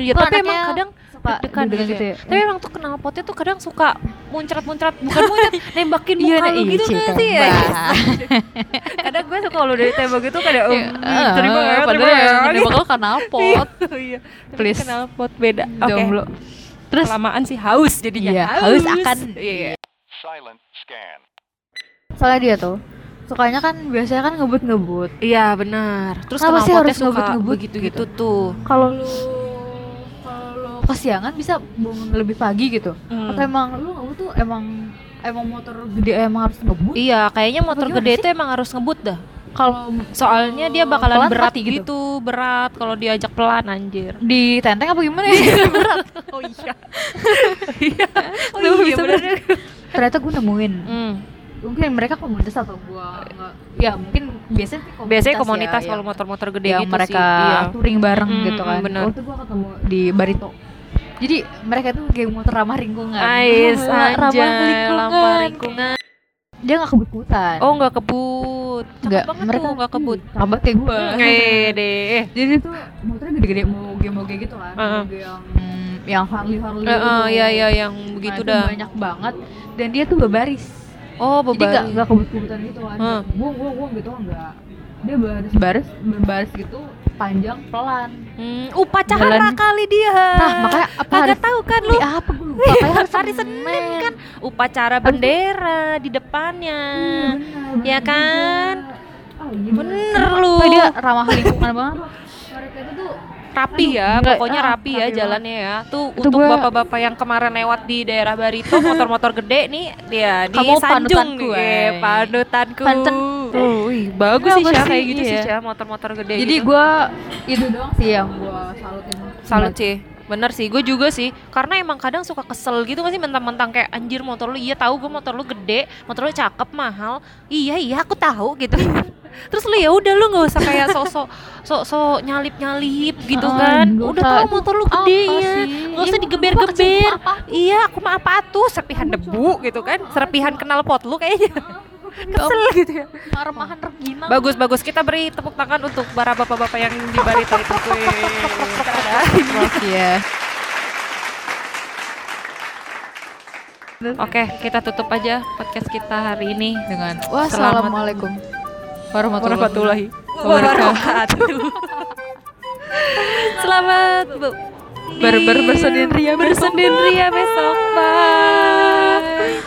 iya 0.03 0.13
tapi 0.13 0.35
emang 0.43 0.59
kadang 0.75 0.89
suka 1.13 1.33
gitu, 1.39 1.83
gitu 1.87 2.03
ya. 2.03 2.13
ya. 2.13 2.15
Tapi 2.27 2.39
emang 2.43 2.57
tuh 2.59 2.71
kenal 2.73 2.93
potnya 2.99 3.23
tuh 3.23 3.31
kadang 3.31 3.57
suka 3.57 3.95
muncrat-muncrat, 4.27 4.93
bukan 4.99 5.21
muncrat, 5.31 5.53
nembakin 5.71 6.17
Iya, 6.19 6.25
muka 6.27 6.43
nah, 6.43 6.51
lu 6.51 6.59
iya, 6.59 6.71
gitu 6.75 6.83
nggak 6.91 7.09
sih 7.15 7.29
ya? 7.31 7.47
kadang 9.07 9.23
gue 9.23 9.37
suka 9.39 9.55
kalau 9.55 9.73
dari 9.77 9.91
tembak 9.93 10.23
itu 10.25 10.39
kayak 10.41 10.65
um, 10.67 10.81
terima 11.37 11.59
ya, 11.63 11.75
terima 11.79 11.87
padahal 11.87 12.09
ya. 12.11 12.19
yang 12.19 12.37
nembak 12.51 12.73
lo 12.75 12.85
kenal 12.85 13.15
pot. 13.31 13.67
Iya, 13.93 14.19
Please. 14.53 14.79
kenal 14.83 15.01
pot 15.09 15.31
beda. 15.39 15.65
Oke. 15.79 15.87
Jomblo. 15.87 16.23
Terus 16.91 17.07
Kelamaan 17.09 17.41
sih 17.47 17.57
haus 17.57 17.93
jadinya. 18.03 18.31
Iya, 18.33 18.45
haus 18.59 18.83
akan 18.83 19.17
Iya. 19.33 19.71
Silent 20.19 20.59
scan. 20.77 21.19
soalnya 22.13 22.39
dia 22.39 22.55
tuh 22.55 22.77
sukanya 23.25 23.57
kan 23.57 23.73
biasanya 23.89 24.21
kan 24.21 24.33
ngebut-ngebut. 24.37 25.11
Iya 25.17 25.55
benar. 25.55 26.21
Terus 26.29 26.41
Kenapa 26.43 26.61
sih 26.61 26.73
harus 26.75 26.93
suka 26.93 27.07
ngebut-ngebut 27.09 27.49
begitu-gitu 27.57 28.03
gitu? 28.05 28.17
tuh. 28.19 28.43
Kalau 28.67 28.93
lu 28.93 29.07
kalau 29.07 29.23
lu 29.33 29.42
kesiangan 30.83 31.33
bisa 31.33 31.57
bangun 31.75 32.11
lebih 32.11 32.35
pagi 32.35 32.67
gitu. 32.69 32.93
Hmm. 33.07 33.31
Atau 33.31 33.41
emang 33.41 33.67
lu 33.77 33.89
ngebut 33.91 34.15
tuh 34.17 34.29
emang 34.35 34.63
emang 35.19 35.45
motor 35.47 35.75
gede 35.89 36.11
emang 36.19 36.41
harus 36.47 36.59
ngebut? 36.59 36.93
Iya, 36.93 37.31
kayaknya 37.31 37.61
motor 37.63 37.87
gede 37.89 38.11
sih? 38.11 38.19
itu 38.19 38.27
emang 38.27 38.49
harus 38.51 38.69
ngebut 38.69 38.99
dah. 39.01 39.19
Kalau 39.53 39.93
Soalnya 40.11 40.65
dia 40.67 40.81
bakalan 40.83 41.17
Pelan 41.17 41.29
berat 41.29 41.53
gitu. 41.53 41.69
gitu. 41.69 42.01
berat 42.19 42.73
kalau 42.73 42.97
diajak 42.97 43.29
pelan 43.31 43.69
anjir. 43.69 44.17
di 44.17 44.57
tenteng 44.59 44.89
apa 44.91 44.99
gimana 44.99 45.29
ya? 45.29 45.69
Berat. 45.69 46.05
Oh 46.33 46.41
iya. 46.41 46.73
Iya. 47.79 48.07
Oh 48.51 48.59
Lu 48.59 48.81
iya 48.81 48.85
bisa 48.89 49.01
benar. 49.05 49.37
Ternyata 49.93 50.17
gue 50.17 50.31
nemuin. 50.33 50.73
Hmm. 50.89 51.13
Mungkin 51.63 51.89
mereka 51.95 52.19
komunitas 52.19 52.59
atau 52.59 52.75
gua 52.83 53.23
nggak- 53.23 53.55
ya 53.79 53.95
mungkin 53.95 54.35
biasanya 54.51 54.83
komunitas 54.83 55.07
Biasanya 55.07 55.35
ya, 55.35 55.39
komunitas 55.39 55.81
ya. 55.81 55.87
kalau 55.87 56.03
motor-motor 56.03 56.47
gede 56.51 56.69
yang 56.73 56.83
gitu 56.83 56.91
mereka 56.91 57.23
sih. 57.23 57.45
Iya. 57.47 57.59
touring 57.71 57.99
bareng 58.01 58.31
gitu 58.43 58.61
mm, 58.61 58.67
kan. 58.67 58.79
bener. 58.83 59.03
Waktu 59.07 59.21
gua 59.21 59.35
ketemu 59.39 59.67
di 59.85 60.01
Barito. 60.11 60.49
Jadi 61.23 61.37
mereka 61.63 61.95
tuh 61.95 62.05
kayak 62.11 62.29
motor 62.35 62.51
ramah 62.51 62.75
lingkungan. 62.75 63.15
Ais, 63.15 63.79
ramah 64.19 64.27
anjay, 64.27 64.43
lingkungan. 64.43 64.99
ramah 64.99 65.35
lingkungan. 65.47 65.95
Dia 66.63 66.75
nggak 66.79 66.91
kebut-kebutan. 66.91 67.57
Oh, 67.63 67.71
nggak 67.79 67.93
kebut. 67.95 68.85
Cakep 68.87 69.07
Nggak, 69.07 69.25
banget 69.27 69.45
mereka 69.47 69.63
tuh, 69.63 69.73
nggak 69.79 69.91
kebut. 69.91 70.19
Sahabat 70.35 70.59
kayak 70.59 70.77
gua. 70.79 70.99
Eh, 71.23 71.65
deh. 71.71 72.21
Jadi 72.35 72.53
tuh 72.59 72.71
motornya 73.07 73.31
gede-gede 73.39 73.63
moge-moge 73.63 74.35
gitu 74.35 74.55
kan. 74.59 74.73
Heeh. 74.75 75.03
Moge 75.07 75.19
yang 75.23 75.41
yang 76.03 76.25
Harley 76.27 76.59
Harley. 76.59 76.83
Eh, 76.83 76.91
eh, 76.91 77.23
iya 77.31 77.47
iya 77.47 77.67
yang 77.87 77.93
begitu 78.19 78.43
dah. 78.43 78.67
banyak 78.67 78.91
banget 78.99 79.33
dan 79.79 79.87
dia 79.95 80.03
tuh 80.03 80.17
berbaris. 80.19 80.63
Oh, 81.15 81.39
Jadi 81.39 81.63
nggak 81.63 81.71
bebaris. 81.71 81.93
nggak 81.95 82.07
kebut-kebutan 82.11 82.59
gitu 82.67 82.79
kan. 82.83 82.97
Heeh. 82.99 83.19
Buang 83.39 83.53
buang 83.55 83.73
buang 83.79 83.91
gitu 83.95 84.11
enggak. 84.11 84.51
Dia 85.03 85.15
baris 85.19 85.53
baris 85.53 85.87
berbaris 85.99 86.51
gitu 86.55 86.79
panjang 87.13 87.59
pelan. 87.69 88.09
Hmm, 88.33 88.67
upacara 88.73 89.21
Jalan- 89.37 89.53
kali 89.53 89.85
dia. 89.85 90.17
Nah, 90.33 90.53
makanya 90.65 90.87
apa 90.97 91.13
hari 91.13 91.35
tahu 91.37 91.59
kan 91.61 91.81
lu? 91.85 91.97
Apa 92.01 92.31
gue 92.33 92.47
lupa 92.49 92.63
kayak 92.65 92.81
hari, 92.89 93.09
Hari 93.13 93.33
Senin 93.37 93.83
kan 94.01 94.13
upacara 94.41 94.97
bendera 94.97 96.01
di 96.01 96.09
depannya. 96.09 96.81
Ya 97.85 97.99
kan? 98.01 98.97
Oh, 99.37 99.51
iya 99.53 99.71
Bener 99.75 100.29
lu. 100.41 100.53
Oh, 100.57 100.67
dia 100.71 100.87
ramah 100.89 101.27
lingkungan 101.29 101.73
banget. 101.75 101.97
Mereka 102.53 102.77
itu 102.81 102.91
tuh 102.97 103.11
Rapi 103.53 103.85
ya, 103.93 104.09
Aduh, 104.09 104.19
gila. 104.19 104.31
pokoknya 104.33 104.59
Ah, 104.59 104.69
rapi 104.73 104.91
ya 104.91 105.07
jalannya 105.13 105.55
ya. 105.55 105.75
Tuh 105.85 106.09
Itu 106.09 106.25
untuk 106.25 106.41
bapak-bapak 106.41 106.99
yang 106.99 107.13
kemarin 107.13 107.53
lewat 107.53 107.79
di 107.85 107.97
daerah 108.01 108.33
Barito 108.33 108.75
motor-motor 108.83 109.31
gede 109.37 109.59
nih 109.69 109.85
dia 110.09 110.33
di 110.49 110.57
Kamu 110.57 110.73
Sanjung 110.77 111.37
panutanku, 111.37 111.49
nih. 111.53 111.61
eh. 111.61 111.89
panutanku. 112.01 112.83
Panutan. 112.83 113.15
Oh, 113.53 113.85
wih, 113.85 114.09
bagus 114.09 114.57
sih 114.57 114.65
sih, 114.65 114.81
kayak 114.81 115.03
gitu 115.05 115.21
sih 115.21 115.37
iya. 115.37 115.45
Syah, 115.45 115.61
motor-motor 115.61 116.17
gede 116.17 116.41
Jadi 116.41 116.55
gitu. 116.57 116.73
gua 116.73 117.13
itu 117.45 117.65
doang 117.69 117.93
sih 117.93 118.09
yang 118.09 118.27
gua 118.33 118.73
salutin. 118.73 119.15
Salut 119.45 119.73
sih. 119.77 119.95
Bener 120.23 120.49
sih, 120.49 120.71
gue 120.71 120.79
juga 120.81 121.11
sih. 121.11 121.29
Karena 121.51 121.77
emang 121.77 121.99
kadang 121.99 122.23
suka 122.23 122.41
kesel 122.41 122.81
gitu 122.87 123.03
gak 123.03 123.11
sih 123.11 123.19
mentang-mentang 123.19 123.69
kayak 123.69 123.91
anjir 123.91 124.23
motor 124.23 124.47
lu. 124.47 124.55
Iya 124.55 124.73
tahu 124.73 124.95
gue 124.97 125.11
motor 125.11 125.35
lu 125.35 125.43
gede, 125.43 125.85
motor 126.07 126.25
lu 126.25 126.33
cakep, 126.33 126.69
mahal. 126.71 127.19
Iya 127.45 127.75
iya 127.75 128.01
aku 128.01 128.15
tahu 128.15 128.55
gitu. 128.57 128.79
Terus 129.47 129.63
lu 129.63 129.75
ya 129.75 129.89
udah 129.89 130.13
lu 130.13 130.25
nggak 130.27 130.45
usah 130.47 130.61
kayak 130.61 130.87
sok-sok 130.89 131.27
sok-sok 131.63 132.17
nyalip-nyalip 132.21 133.15
gitu 133.23 133.45
Ah, 133.45 133.55
kan. 133.81 133.85
nggak 133.89 134.09
Udah 134.09 134.31
Itu 134.37 134.49
motor 134.49 134.73
lu 134.73 134.85
gede 134.85 135.21
ya. 135.21 135.31
sih? 135.43 135.63
Nggak 135.87 135.93
Iya, 135.95 136.03
usah 136.05 136.19
digeber-geber. 136.19 136.59
gua 136.59 136.71
kecil, 136.71 137.11
Iya, 137.47 137.77
aku 137.85 137.97
mah 137.99 138.13
apa 138.15 138.33
tuh 138.45 138.67
serpihan 138.67 139.05
debu 139.05 139.61
gitu 139.61 139.79
kan. 139.79 139.99
Serpihan 140.09 140.53
kenal 140.53 140.81
pot 140.81 141.01
lu 141.03 141.15
kayaknya. 141.15 141.49
Kesel 142.29 142.61
gitu 142.75 142.91
ya. 142.93 143.05
Remahan 143.33 143.73
rengginang. 143.75 144.29
Bagus 144.29 144.53
bagus 144.53 144.81
kita 144.81 145.01
beri 145.01 145.27
tepuk 145.27 145.53
tangan 145.53 145.81
untuk 145.81 146.05
para 146.11 146.31
bapak-bapak 146.31 146.77
yang 146.79 146.93
di 146.93 147.17
barito 147.17 147.55
itu. 147.63 147.73
Ya. 149.87 150.21
Oke, 154.15 154.43
kita 154.59 154.83
tutup 154.83 155.07
aja 155.07 155.39
podcast 155.55 155.87
kita 155.87 156.35
hari 156.35 156.51
ini 156.51 156.75
Dengan 156.85 157.23
Selamat- 157.23 157.31
wassalamualaikum 157.49 158.35
warahmatullahi 159.13 160.05
wabarakatuh. 160.41 161.47
Selamat 163.61 164.27
bu 164.41 164.49
Ber- 165.21 165.43
ber- 165.45 165.65
bersendirian 165.69 166.35
besok. 166.41 166.73
bersendirian 166.73 167.31
besok. 167.31 167.75
Bye. 167.93 169.61